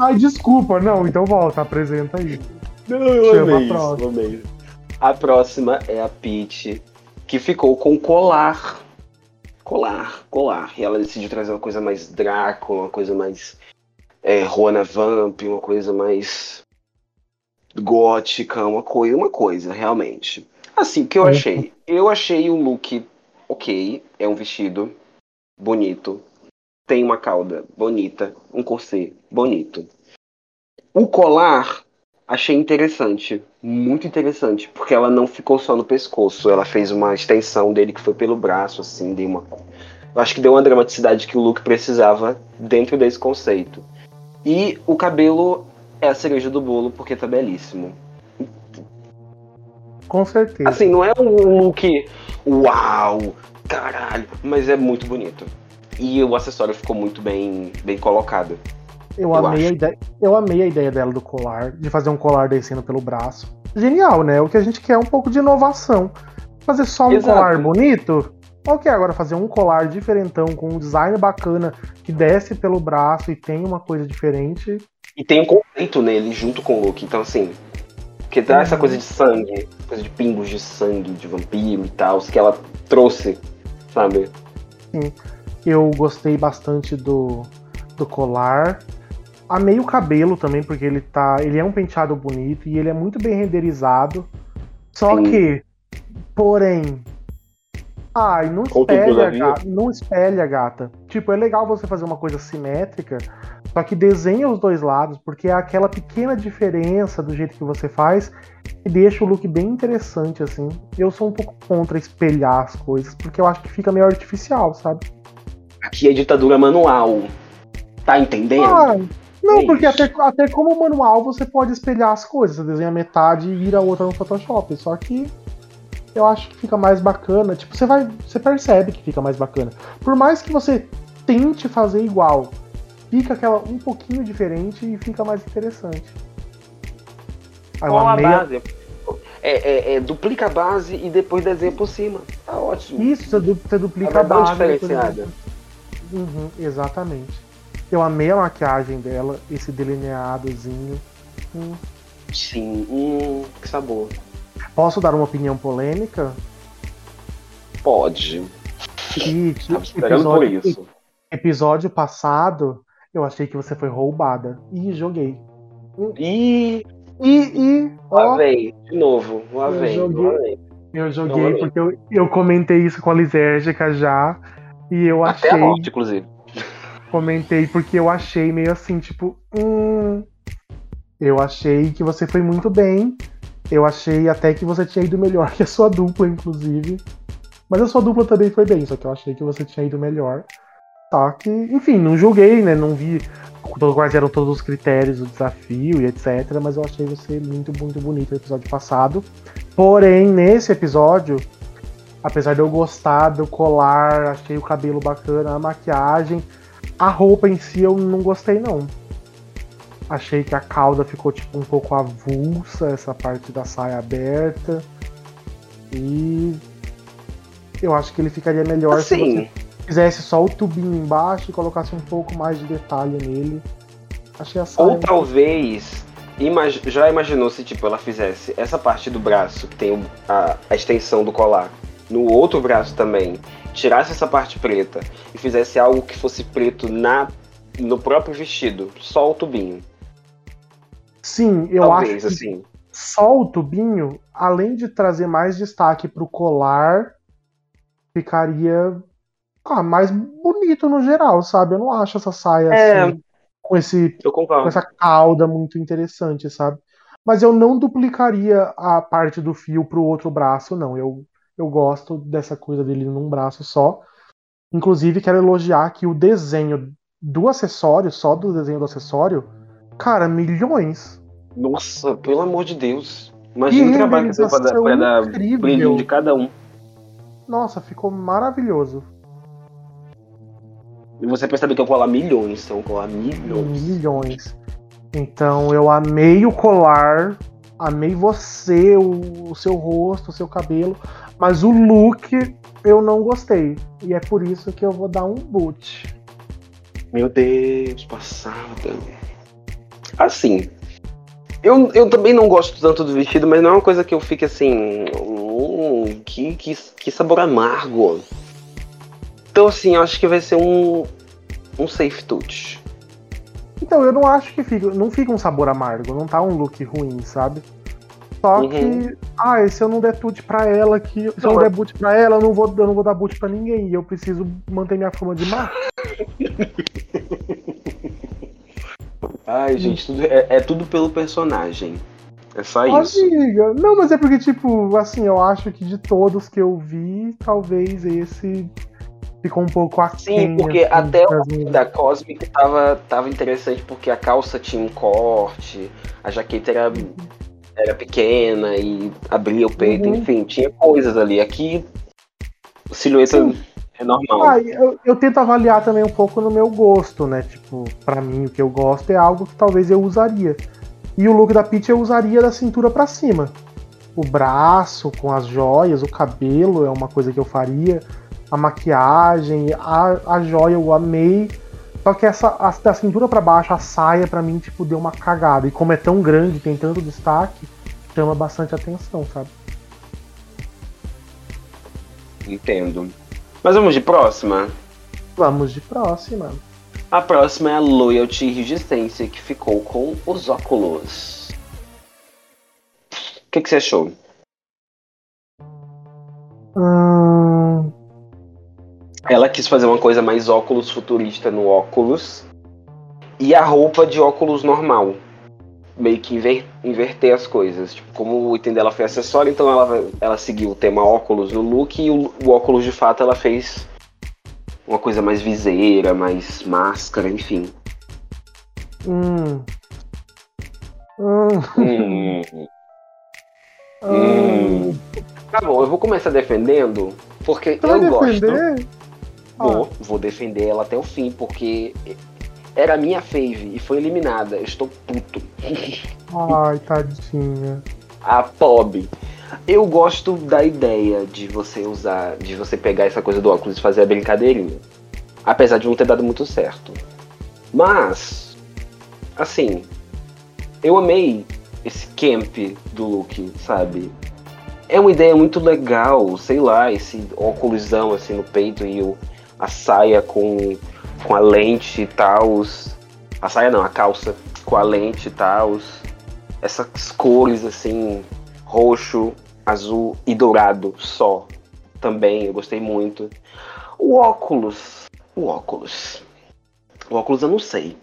[0.00, 2.40] Ai, desculpa, não, então volta, apresenta aí.
[2.88, 4.02] Não, eu Chama amei a isso, próxima.
[4.02, 4.42] eu amei.
[5.00, 6.82] A próxima é a Peach,
[7.28, 8.80] que ficou com colar.
[9.66, 10.78] Colar, colar.
[10.78, 13.58] E ela decidiu trazer uma coisa mais Draco, uma coisa mais
[14.22, 16.62] é, Juana Vamp, uma coisa mais
[17.74, 20.48] gótica, uma coisa, uma coisa, realmente.
[20.76, 21.30] Assim, o que eu Uhum.
[21.30, 21.72] achei?
[21.84, 23.04] Eu achei o look
[23.48, 24.94] ok, é um vestido
[25.60, 26.22] bonito,
[26.86, 29.84] tem uma cauda bonita, um corset bonito.
[30.94, 31.84] O colar
[32.26, 37.72] achei interessante, muito interessante, porque ela não ficou só no pescoço, ela fez uma extensão
[37.72, 39.44] dele que foi pelo braço, assim, deu uma.
[40.14, 43.84] Eu acho que deu uma dramaticidade que o look precisava dentro desse conceito.
[44.44, 45.66] E o cabelo
[46.00, 47.92] é a cereja do bolo, porque tá belíssimo.
[50.08, 50.68] Com certeza.
[50.68, 52.08] Assim, não é um look
[52.46, 53.34] uau,
[53.68, 55.44] caralho, mas é muito bonito.
[55.98, 58.58] E o acessório ficou muito bem, bem colocado.
[59.16, 59.68] Eu, eu amei acho.
[59.68, 63.00] a ideia, eu amei a ideia dela do colar, de fazer um colar descendo pelo
[63.00, 63.56] braço.
[63.74, 64.40] Genial, né?
[64.40, 66.10] O que a gente quer é um pouco de inovação.
[66.60, 67.34] Fazer só um Exato.
[67.34, 68.34] colar bonito?
[68.66, 73.36] Ok, agora fazer um colar diferentão, com um design bacana, que desce pelo braço e
[73.36, 74.78] tem uma coisa diferente.
[75.16, 77.04] E tem um conceito nele junto com o look.
[77.04, 77.52] Então, assim,
[78.28, 82.18] que dá essa coisa de sangue, coisa de pingos de sangue, de vampiro e tal,
[82.18, 83.38] que ela trouxe,
[83.94, 84.28] sabe?
[85.64, 87.42] Eu gostei bastante do,
[87.96, 88.80] do colar.
[89.48, 91.36] Amei o cabelo também, porque ele tá.
[91.40, 94.26] Ele é um penteado bonito e ele é muito bem renderizado.
[94.92, 95.24] Só Sim.
[95.24, 95.62] que,
[96.34, 97.02] porém.
[98.18, 99.62] Ai, não espelha, gata.
[99.66, 100.90] Não espelha, gata.
[101.06, 103.18] Tipo, é legal você fazer uma coisa simétrica,
[103.74, 107.90] só que desenha os dois lados, porque é aquela pequena diferença do jeito que você
[107.90, 108.32] faz
[108.82, 110.68] que deixa o look bem interessante, assim.
[110.96, 114.72] Eu sou um pouco contra espelhar as coisas, porque eu acho que fica meio artificial,
[114.74, 115.06] sabe?
[115.82, 117.22] Aqui é ditadura manual.
[118.04, 118.64] Tá entendendo?
[118.64, 118.96] Ah,
[119.46, 120.02] não, É porque isso.
[120.02, 122.56] até, até como manual você pode espelhar as coisas.
[122.56, 124.76] Você desenha metade e vira a outra no Photoshop.
[124.76, 125.26] Só que
[126.14, 127.54] eu acho que fica mais bacana.
[127.54, 128.08] Tipo, você vai.
[128.26, 129.70] Você percebe que fica mais bacana.
[130.00, 130.86] Por mais que você
[131.24, 132.50] tente fazer igual,
[133.10, 136.04] fica aquela um pouquinho diferente e fica mais interessante.
[137.82, 138.62] Eu Qual a amei a- base?
[139.42, 142.20] É, é- é, duplica a base e depois desenha por cima.
[142.44, 143.00] Tá ótimo.
[143.02, 144.52] Isso, você, du- você duplica a bem base.
[144.52, 145.28] diferenciada.
[146.12, 147.45] Uhum, exatamente.
[147.90, 151.00] Eu amei a maquiagem dela, esse delineadozinho.
[151.54, 151.74] Hum.
[152.32, 154.08] Sim, hum, que sabor.
[154.74, 156.32] Posso dar uma opinião polêmica?
[157.82, 158.42] Pode.
[159.12, 160.86] Que Tava esperando por episódio, isso.
[161.30, 164.58] episódio passado, eu achei que você foi roubada.
[164.72, 165.38] E joguei.
[166.18, 166.82] Ih,
[167.22, 168.74] E, e lá ó, vem.
[168.84, 169.42] De novo.
[169.52, 170.24] Lá Eu joguei.
[170.24, 170.58] Lá vem.
[170.92, 174.38] eu joguei porque eu, eu comentei isso com a Lisérgica já.
[174.90, 175.50] E eu Até achei.
[175.50, 176.26] a morte, inclusive.
[177.16, 180.22] Comentei porque eu achei meio assim, tipo, hum.
[181.18, 183.16] Eu achei que você foi muito bem.
[183.70, 186.98] Eu achei até que você tinha ido melhor que a sua dupla, inclusive.
[187.70, 189.98] Mas a sua dupla também foi bem, só que eu achei que você tinha ido
[189.98, 190.44] melhor.
[191.10, 192.74] Só que, enfim, não julguei, né?
[192.74, 193.18] Não vi
[193.62, 196.60] quais eram todos os critérios do desafio e etc.
[196.62, 199.24] Mas eu achei você muito, muito bonito no episódio passado.
[199.74, 201.38] Porém, nesse episódio,
[202.22, 206.44] apesar de eu gostar do colar, achei o cabelo bacana, a maquiagem,
[206.98, 208.86] a roupa em si eu não gostei não.
[210.08, 214.82] Achei que a cauda ficou tipo um pouco avulsa, essa parte da saia aberta.
[215.92, 216.56] E
[217.82, 219.50] eu acho que ele ficaria melhor assim, se você
[219.86, 223.62] fizesse só o tubinho embaixo e colocasse um pouco mais de detalhe nele.
[224.38, 226.04] Achei a saia Ou talvez
[226.38, 230.74] imag já imaginou se tipo ela fizesse essa parte do braço que tem a, a
[230.74, 231.70] extensão do colar
[232.10, 233.36] no outro braço também,
[233.76, 235.00] tirasse essa parte preta
[235.34, 237.28] e fizesse algo que fosse preto na
[237.78, 239.82] no próprio vestido, só o tubinho.
[241.22, 242.64] Sim, eu Talvez, acho que assim.
[242.90, 247.12] só o tubinho, além de trazer mais destaque pro colar,
[248.14, 248.96] ficaria
[249.62, 251.74] ah, mais bonito no geral, sabe?
[251.74, 253.02] Eu não acho essa saia É.
[253.02, 253.22] assim,
[253.60, 256.78] com, esse, Eu com essa cauda muito interessante, sabe?
[257.26, 260.96] Mas eu não duplicaria a parte do fio pro outro braço, não.
[260.96, 261.24] Eu,
[261.56, 264.00] eu gosto dessa coisa dele num braço só.
[264.72, 269.44] Inclusive, quero elogiar que o desenho do acessório, só do desenho do acessório,
[269.98, 271.22] cara, milhões.
[271.56, 273.32] Nossa, pelo amor de Deus.
[273.54, 276.50] Imagina o trabalho que você vai dar pra dar brilho de cada um.
[277.48, 279.02] Nossa, ficou maravilhoso.
[281.22, 283.82] E você percebe que eu lá milhões, então lá milhões.
[283.82, 284.58] Milhões.
[285.14, 287.38] Então eu amei o colar,
[287.78, 290.96] amei você, o, o seu rosto, o seu cabelo,
[291.38, 293.76] mas o look eu não gostei.
[294.02, 296.14] E é por isso que eu vou dar um boot.
[297.12, 298.94] Meu Deus, passada.
[300.18, 300.68] Assim,
[301.62, 304.20] eu, eu também não gosto tanto do vestido, mas não é uma coisa que eu
[304.20, 305.06] fique assim.
[305.18, 308.20] Hum, que, que, que sabor amargo.
[309.50, 311.04] Então, assim, eu acho que vai ser um,
[311.78, 312.80] um safe touch.
[313.80, 316.82] Então eu não acho que fica, não fica um sabor amargo, não tá um look
[316.84, 317.62] ruim, sabe?
[318.40, 318.68] Só Uhum.
[318.68, 321.60] que, ah, e se eu não der boot pra ela aqui, se eu Não, não
[321.60, 323.88] é- der boot pra ela, eu não vou, eu não vou dar boot pra ninguém.
[323.88, 325.70] E eu preciso manter minha fama de má.
[329.46, 331.94] Ai, gente, tudo- é, é tudo pelo personagem.
[332.54, 333.20] É só isso.
[333.20, 337.34] Amiga, não, mas é porque, tipo, assim, eu acho que de todos que eu vi,
[337.44, 338.68] talvez esse
[339.46, 340.50] ficou um pouco aquém.
[340.50, 344.88] Sim, porque assim, até o da Cosmic tava, tava interessante porque a calça tinha um
[344.88, 345.90] corte,
[346.22, 346.92] a jaqueta era,
[347.76, 350.16] era pequena e abria o peito, Uhum.
[350.16, 351.40] enfim, tinha coisas ali.
[351.40, 351.84] Aqui,
[352.92, 353.56] silhueta Sim.
[353.98, 354.42] é normal.
[354.42, 357.42] Ah, eu, eu tento avaliar também um pouco no meu gosto, né?
[357.42, 360.56] Tipo, pra mim o que eu gosto é algo que talvez eu usaria.
[361.16, 363.50] E o look da Peach eu usaria da cintura pra cima.
[364.14, 368.00] O braço com as joias, o cabelo é uma coisa que eu faria.
[368.50, 371.50] A maquiagem, a, a joia eu amei.
[372.02, 375.10] Só que essa a, da cintura pra baixo, a saia pra mim tipo deu uma
[375.10, 375.66] cagada.
[375.66, 377.66] E como é tão grande, tem tanto destaque,
[378.14, 379.48] chama bastante atenção, sabe?
[382.46, 383.10] Entendo.
[383.62, 384.68] Mas vamos de próxima?
[385.36, 386.52] Vamos de próxima.
[387.10, 391.50] A próxima é a Loyalty Resistência, que ficou com os óculos.
[393.10, 394.12] O que, que você achou?
[396.76, 397.05] Hum,
[399.28, 402.44] Ela quis fazer uma coisa mais óculos futurista no óculos
[403.40, 405.14] e a roupa de óculos normal.
[405.96, 407.94] Meio que inver- inverter as coisas.
[407.94, 411.60] Tipo, como o item dela foi acessório, então ela, ela seguiu o tema óculos no
[411.62, 413.86] look e o, o óculos de fato ela fez
[414.86, 417.70] uma coisa mais viseira, mais máscara, enfim.
[419.06, 419.60] hum.
[421.18, 422.42] Hum, Hum,
[424.04, 424.94] hum.
[425.50, 428.46] Tá bom, eu vou começar defendendo, porque vai eu gosto.
[429.58, 431.94] Vou, vou defender ela até o fim, porque
[432.74, 434.56] era a minha fave e foi eliminada.
[434.56, 435.40] Eu estou puto.
[436.66, 437.82] Ai, tadinha.
[438.22, 439.08] A Pob.
[439.66, 443.80] Eu gosto da ideia de você usar, de você pegar essa coisa do óculos e
[443.80, 444.78] fazer a brincadeirinha.
[445.44, 446.92] Apesar de não ter dado muito certo.
[447.72, 448.56] Mas,
[449.36, 449.82] assim,
[450.82, 451.46] eu amei
[451.84, 452.56] esse camp
[452.92, 454.10] do look, sabe?
[454.88, 459.16] É uma ideia muito legal, sei lá, esse óculosão assim no peito e o,
[459.58, 460.76] a saia com,
[461.24, 462.62] com a lente e tal.
[463.40, 464.34] A saia não, a calça
[464.64, 465.78] com a lente e tal.
[466.62, 468.24] Essas cores assim,
[468.64, 469.32] roxo,
[469.64, 471.46] azul e dourado só.
[472.00, 473.30] Também, eu gostei muito.
[473.98, 475.06] O óculos.
[475.34, 476.22] O óculos.
[477.10, 477.96] O óculos eu não sei.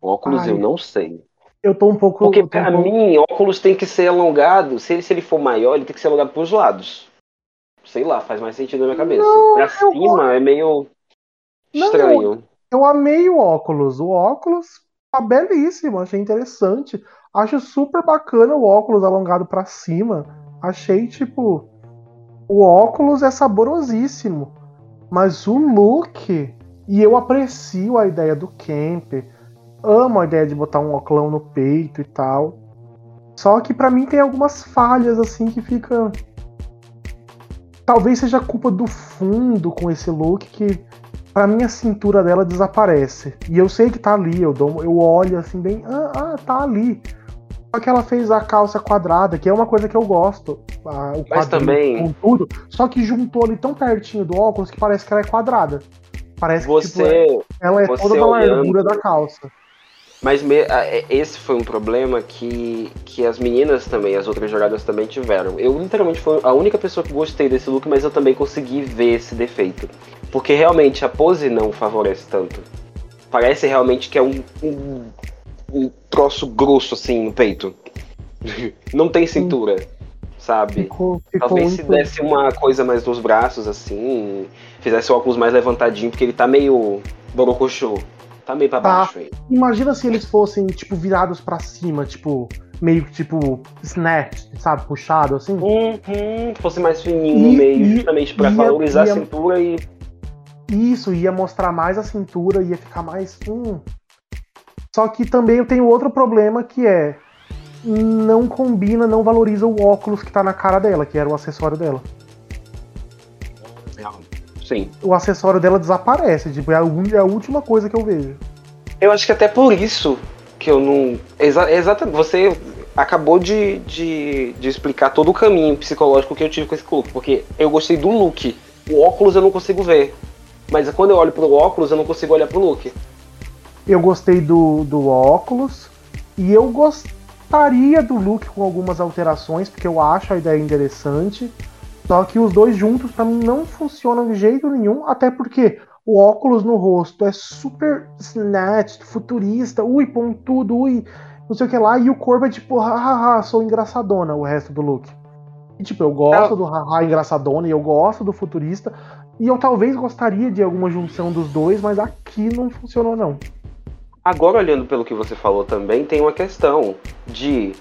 [0.00, 0.50] O óculos Ai.
[0.50, 1.22] eu não sei.
[1.62, 2.18] Eu tô um pouco.
[2.18, 4.78] Porque tô um pra pouco- mim, óculos tem que ser alongado.
[4.78, 7.08] Se ele, se ele for maior, ele tem que ser alongado pros lados.
[7.94, 9.22] Sei lá, faz mais sentido na minha cabeça.
[9.22, 10.86] Não, pra eu cima é meio
[11.72, 12.42] Não, estranho.
[12.68, 14.00] Eu amei o óculos.
[14.00, 14.66] O óculos
[15.12, 17.00] tá belíssimo, achei interessante.
[17.32, 20.26] Acho super bacana o óculos alongado pra cima.
[20.60, 21.68] Achei, tipo.
[22.48, 24.52] O óculos é saborosíssimo.
[25.08, 26.52] Mas o look.
[26.88, 29.12] E eu aprecio a ideia do Camp.
[29.84, 32.58] Amo a ideia de botar um óculos no peito e tal.
[33.36, 36.10] Só que pra mim tem algumas falhas assim que fica.
[37.86, 40.80] Talvez seja culpa do fundo com esse look que
[41.32, 43.34] pra mim a cintura dela desaparece.
[43.50, 46.62] E eu sei que tá ali, eu, dou, eu olho assim bem, ah, ah, tá
[46.62, 47.02] ali.
[47.74, 50.60] Só que ela fez a calça quadrada, que é uma coisa que eu gosto.
[50.86, 52.48] a- o Mas também- Com tudo.
[52.68, 55.80] Só que juntou ali tão pertinho do óculos que parece que ela é quadrada.
[56.38, 57.38] Parece que tipo, Você.
[57.60, 59.50] ela é você toda da olhando- largura da calça.
[60.24, 64.82] Mas me- é- esse foi um problema que, que as meninas também, as outras jogadoras
[64.82, 65.60] também tiveram.
[65.60, 69.16] Eu literalmente fui a única pessoa que gostei desse look, mas eu também consegui ver
[69.16, 69.86] esse defeito.
[70.32, 72.62] Porque realmente a pose não favorece tanto.
[73.30, 75.02] Parece realmente que é um, um,
[75.70, 77.74] um troço grosso assim no peito.
[78.92, 79.86] Não tem cintura,
[80.38, 80.84] sabe?
[80.84, 84.46] Ficou, ficou Talvez se desse uma coisa mais nos braços, assim,
[84.80, 87.02] fizesse o óculos mais levantadinho, porque ele tá meio
[87.34, 88.00] borocochô.
[88.44, 88.88] Tá meio pra Tá.
[88.98, 89.30] baixo aí.
[89.50, 92.48] Imagina se eles fossem, tipo, virados pra cima, tipo,
[92.80, 94.82] meio que tipo, snatch, sabe?
[94.86, 95.54] Puxado assim.
[95.54, 99.76] Uhum, fosse mais fininho no meio, e- justamente pra ia- valorizar ia- a cintura e.
[100.70, 103.38] Isso, ia mostrar mais a cintura, ia ficar mais.
[103.48, 103.80] Hum.
[104.94, 107.16] Só que também eu tenho outro problema que é.
[107.84, 111.76] Não combina, não valoriza o óculos que tá na cara dela, que era o acessório
[111.76, 112.00] dela.
[114.64, 114.90] Sim.
[115.02, 116.80] O acessório dela desaparece, tipo, é a,
[117.12, 118.34] é a última coisa que eu vejo.
[119.00, 120.18] Eu acho que até por isso
[120.58, 121.20] que eu não.
[121.38, 122.16] Exa exatamente.
[122.16, 122.56] Você
[122.96, 127.12] acabou de, de, de explicar todo o caminho psicológico que eu tive com esse look.
[127.12, 128.56] Porque eu gostei do look.
[128.90, 130.14] O óculos eu não consigo ver.
[130.70, 132.90] Mas quando eu olho pro óculos, eu não consigo olhar pro look.
[133.86, 135.88] Eu gostei do, do óculos
[136.38, 141.52] e eu gostaria do look com algumas alterações, porque eu acho a ideia interessante.
[142.06, 146.20] Só que os dois juntos pra mim não funcionam de jeito nenhum, até porque o
[146.20, 151.04] óculos no rosto é super snatched, futurista, ui, pontudo, ui,
[151.48, 154.72] não sei o que lá, e o corpo é tipo, hahaha, sou engraçadona, o resto
[154.72, 155.08] do look.
[155.78, 158.92] E, tipo, eu gosto do haha engraçadona e eu gosto do futurista,
[159.40, 163.38] e eu talvez gostaria de alguma junção dos dois, mas aqui não funcionou não.
[164.22, 166.94] Agora, olhando pelo que você falou também, tem uma questão
[167.26, 167.72] de.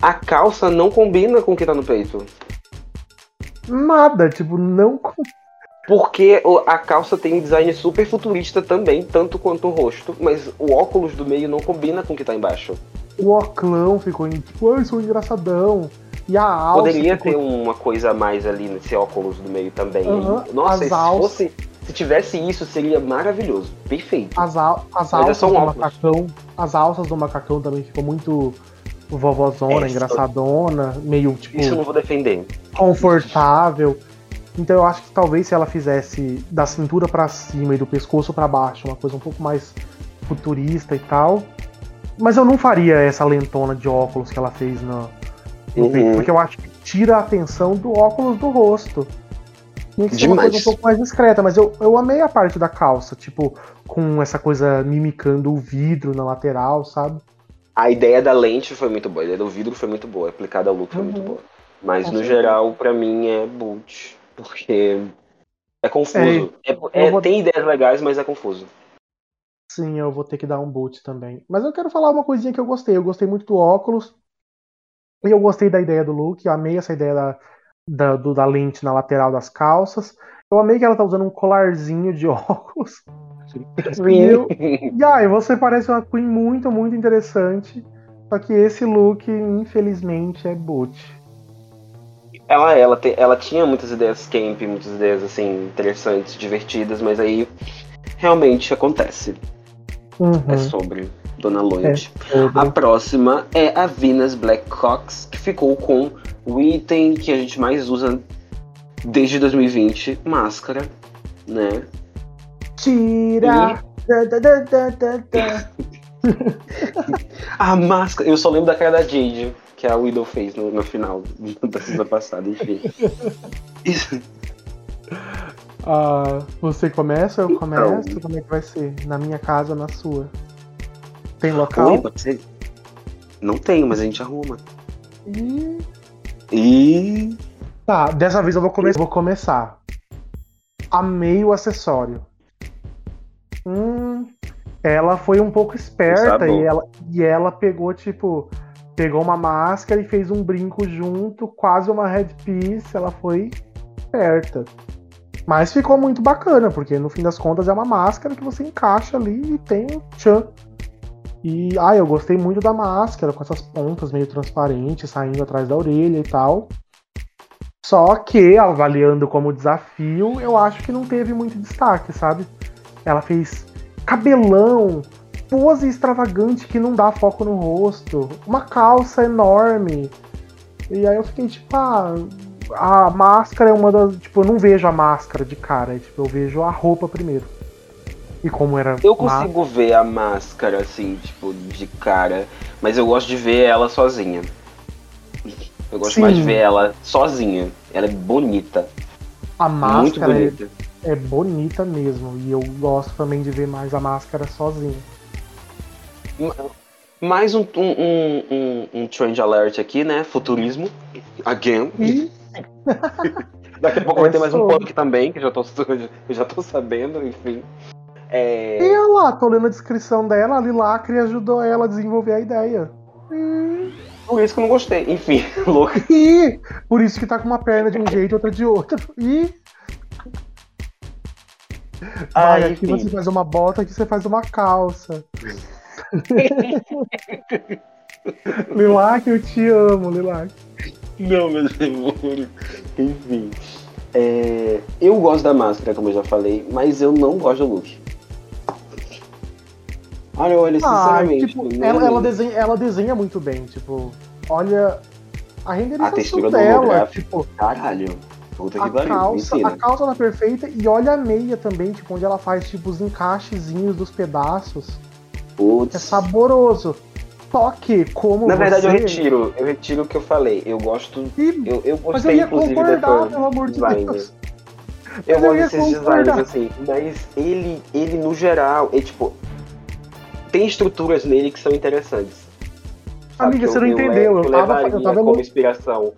[0.00, 2.24] A calça não combina com o que tá no peito.
[3.68, 4.98] Nada, tipo, não.
[5.86, 10.72] Porque a calça tem um design super futurista também, tanto quanto o rosto, mas o
[10.72, 12.74] óculos do meio não combina com o que tá embaixo.
[13.18, 15.90] O oclão ficou em tipo, ai, sou engraçadão.
[16.26, 16.78] E a alça.
[16.84, 20.08] Poderia ficou- ter uma coisa a mais ali nesse óculos do meio também.
[20.08, 21.52] Aham, Nossa, se alças- fosse.
[21.84, 23.70] Se tivesse isso, seria maravilhoso.
[23.86, 24.40] Perfeito.
[24.40, 25.76] As, al- as é alças um do óculos.
[25.76, 26.26] macacão.
[26.56, 28.54] As alças do macacão também ficou muito
[29.08, 32.46] vovozona, É, engraçadona, meio tipo Isso eu não vou defender.
[32.76, 33.98] confortável.
[34.58, 38.32] Então eu acho que talvez se ela fizesse da cintura pra cima e do pescoço
[38.32, 39.74] pra baixo, uma coisa um pouco mais
[40.28, 41.42] futurista e tal.
[42.18, 45.08] Mas eu não faria essa lentona de óculos que ela fez no,
[45.76, 45.90] no Uhum.
[45.92, 49.04] peito, porque eu acho que tira a atenção do óculos do rosto.
[49.96, 52.58] Tinha que ser uma coisa um pouco mais discreta, mas eu, eu amei a parte
[52.58, 53.54] da calça, tipo,
[53.86, 57.20] com essa coisa mimicando o vidro na lateral, sabe?
[57.76, 60.70] A ideia da lente foi muito boa, a ideia do vidro foi muito boa, aplicada
[60.70, 61.04] ao look foi Uhum.
[61.10, 61.40] muito boa.
[61.82, 64.16] Mas no geral, pra mim é boot.
[64.36, 64.98] Porque
[65.82, 66.54] é confuso.
[66.64, 68.66] É- eu é- vou- Tem ideias legais, mas é confuso.
[69.70, 71.44] Sim, eu vou ter que dar um boot também.
[71.48, 72.96] Mas eu quero falar uma coisinha que eu gostei.
[72.96, 74.14] Eu gostei muito do óculos.
[75.24, 76.44] E eu gostei da ideia do look.
[76.44, 77.38] Eu amei essa ideia da,
[77.88, 80.16] da, do- da lente na lateral das calças.
[80.50, 83.02] Eu amei que ela tá usando um colarzinho de óculos.
[84.08, 87.84] E, eu, e aí, você parece uma Queen muito, muito interessante.
[88.28, 90.98] Só que esse look, infelizmente, é boot.
[92.48, 97.48] Ela, ela, te- ela tinha muitas ideias camp, muitas ideias assim, interessantes, divertidas, mas aí
[98.16, 99.34] realmente acontece.
[100.18, 100.42] Uhum.
[100.48, 102.10] É sobre Dona Lloyd.
[102.30, 102.58] Sobre.
[102.58, 106.10] A próxima é a Venus Black Cox, que ficou com
[106.44, 108.20] o item que a gente mais usa
[109.04, 110.82] desde 2020, máscara,
[111.46, 111.82] né?
[112.84, 113.82] Tira!
[114.06, 115.70] Da, da, da, da, da, da.
[117.58, 120.82] A máscara, eu só lembro da cara da Jade, que a Widow fez no, no
[120.82, 121.22] final
[121.68, 122.80] da semana passada, enfim.
[123.84, 124.20] Isso.
[125.86, 127.58] Ah, você começa, eu Então.
[127.58, 128.18] começo?
[128.18, 128.94] Como é que vai ser?
[129.04, 130.30] Na minha casa ou na sua?
[131.38, 131.92] Tem local?
[131.92, 132.40] Oi, pode ser?
[133.42, 134.56] Não tenho, mas a gente arruma.
[135.26, 135.78] Ih,
[136.50, 137.36] E
[137.84, 139.78] Tá, dessa vez eu vou, come vou começar.
[140.90, 142.24] Amei o acessório.
[143.66, 144.26] Hum,
[144.82, 148.50] ela foi um pouco esperta e ela, e ela pegou, tipo,
[148.94, 152.96] pegou uma máscara e fez um brinco junto, quase uma headpiece.
[152.96, 153.50] Ela foi
[153.96, 154.64] esperta.
[155.46, 159.16] Mas ficou muito bacana, porque no fim das contas é uma máscara que você encaixa
[159.16, 160.48] ali e tem um tchan.
[161.42, 165.76] E ah, eu gostei muito da máscara, com essas pontas meio transparentes saindo atrás da
[165.76, 166.68] orelha e tal.
[167.84, 172.46] Só que, avaliando como desafio, eu acho que não teve muito destaque, sabe?
[173.04, 173.66] Ela fez
[174.04, 175.02] cabelão,
[175.48, 180.10] pose extravagante que não dá foco no rosto, uma calça enorme.
[180.90, 182.14] E aí eu fiquei tipo, ah,
[182.76, 184.16] a máscara é uma das.
[184.16, 187.44] Tipo, eu não vejo a máscara de cara, tipo, eu vejo a roupa primeiro.
[188.42, 188.96] E como era.
[189.02, 189.64] Eu consigo máscara...
[189.64, 192.46] ver a máscara, assim, tipo, de cara,
[192.82, 194.42] mas eu gosto de ver ela sozinha.
[195.90, 196.22] Eu gosto Sim.
[196.22, 197.70] mais de ver ela sozinha.
[197.92, 198.88] Ela é bonita.
[199.58, 200.64] A máscara Muito bonita.
[200.64, 202.36] É, é bonita mesmo.
[202.38, 204.94] E eu gosto também de ver mais a máscara sozinha.
[207.20, 210.24] Mais um, um, um, um, trend alert aqui, né?
[210.24, 210.90] Futurismo.
[211.44, 211.92] Again.
[213.80, 215.64] Daqui a pouco é vai ter mais um punk também, que já tô,
[216.28, 217.62] eu já tô sabendo, enfim.
[218.30, 218.78] É...
[218.82, 222.40] E olha lá, tô lendo a descrição dela, a Lilacre ajudou ela a desenvolver a
[222.40, 222.90] ideia.
[223.30, 223.92] Hum.
[224.26, 225.04] Por isso que eu não gostei.
[225.12, 225.94] Enfim, louco.
[226.10, 229.14] E por isso que tá com uma perna de um jeito e outra de outro.
[229.18, 229.52] E.
[232.32, 235.24] Vai, ah, aqui você faz uma bota, aqui você faz uma calça.
[238.74, 240.50] Lilac, eu te amo, Lilac.
[241.18, 242.48] Não, meu demônio.
[242.98, 243.50] Enfim.
[244.12, 247.98] É, eu gosto da máscara, como eu já falei, mas eu não gosto do look.
[250.36, 251.46] Olha, olha, ah, sinceramente.
[251.46, 254.10] Tipo, ela, ela, desenha, ela desenha muito bem, tipo,
[254.48, 254.98] olha
[255.64, 257.46] a renderização a textura dela, tipo.
[257.56, 258.18] Caralho.
[258.56, 262.14] Puta que a, pariu, calça, a calça tá perfeita e olha a meia também, tipo,
[262.14, 264.98] onde ela faz tipo os encaixezinhos dos pedaços.
[265.56, 265.94] Putz.
[265.94, 266.96] É saboroso.
[267.50, 268.46] Só que, como.
[268.46, 269.54] Na verdade, eu retiro.
[269.56, 270.62] Eu retiro o que eu falei.
[270.66, 271.24] Eu gosto.
[271.38, 271.62] E...
[271.64, 274.32] Eu, eu gostei, mas eu ia inclusive, concordar, pelo amor de Deus.
[275.26, 279.32] Eu gosto desses designs, assim, mas ele, ele no geral, é tipo,
[280.50, 282.44] tem estruturas nele que são interessantes.
[283.38, 284.38] Amiga, você não entendeu.
[284.38, 286.12] Eu, eu tava, eu tava como inspiração.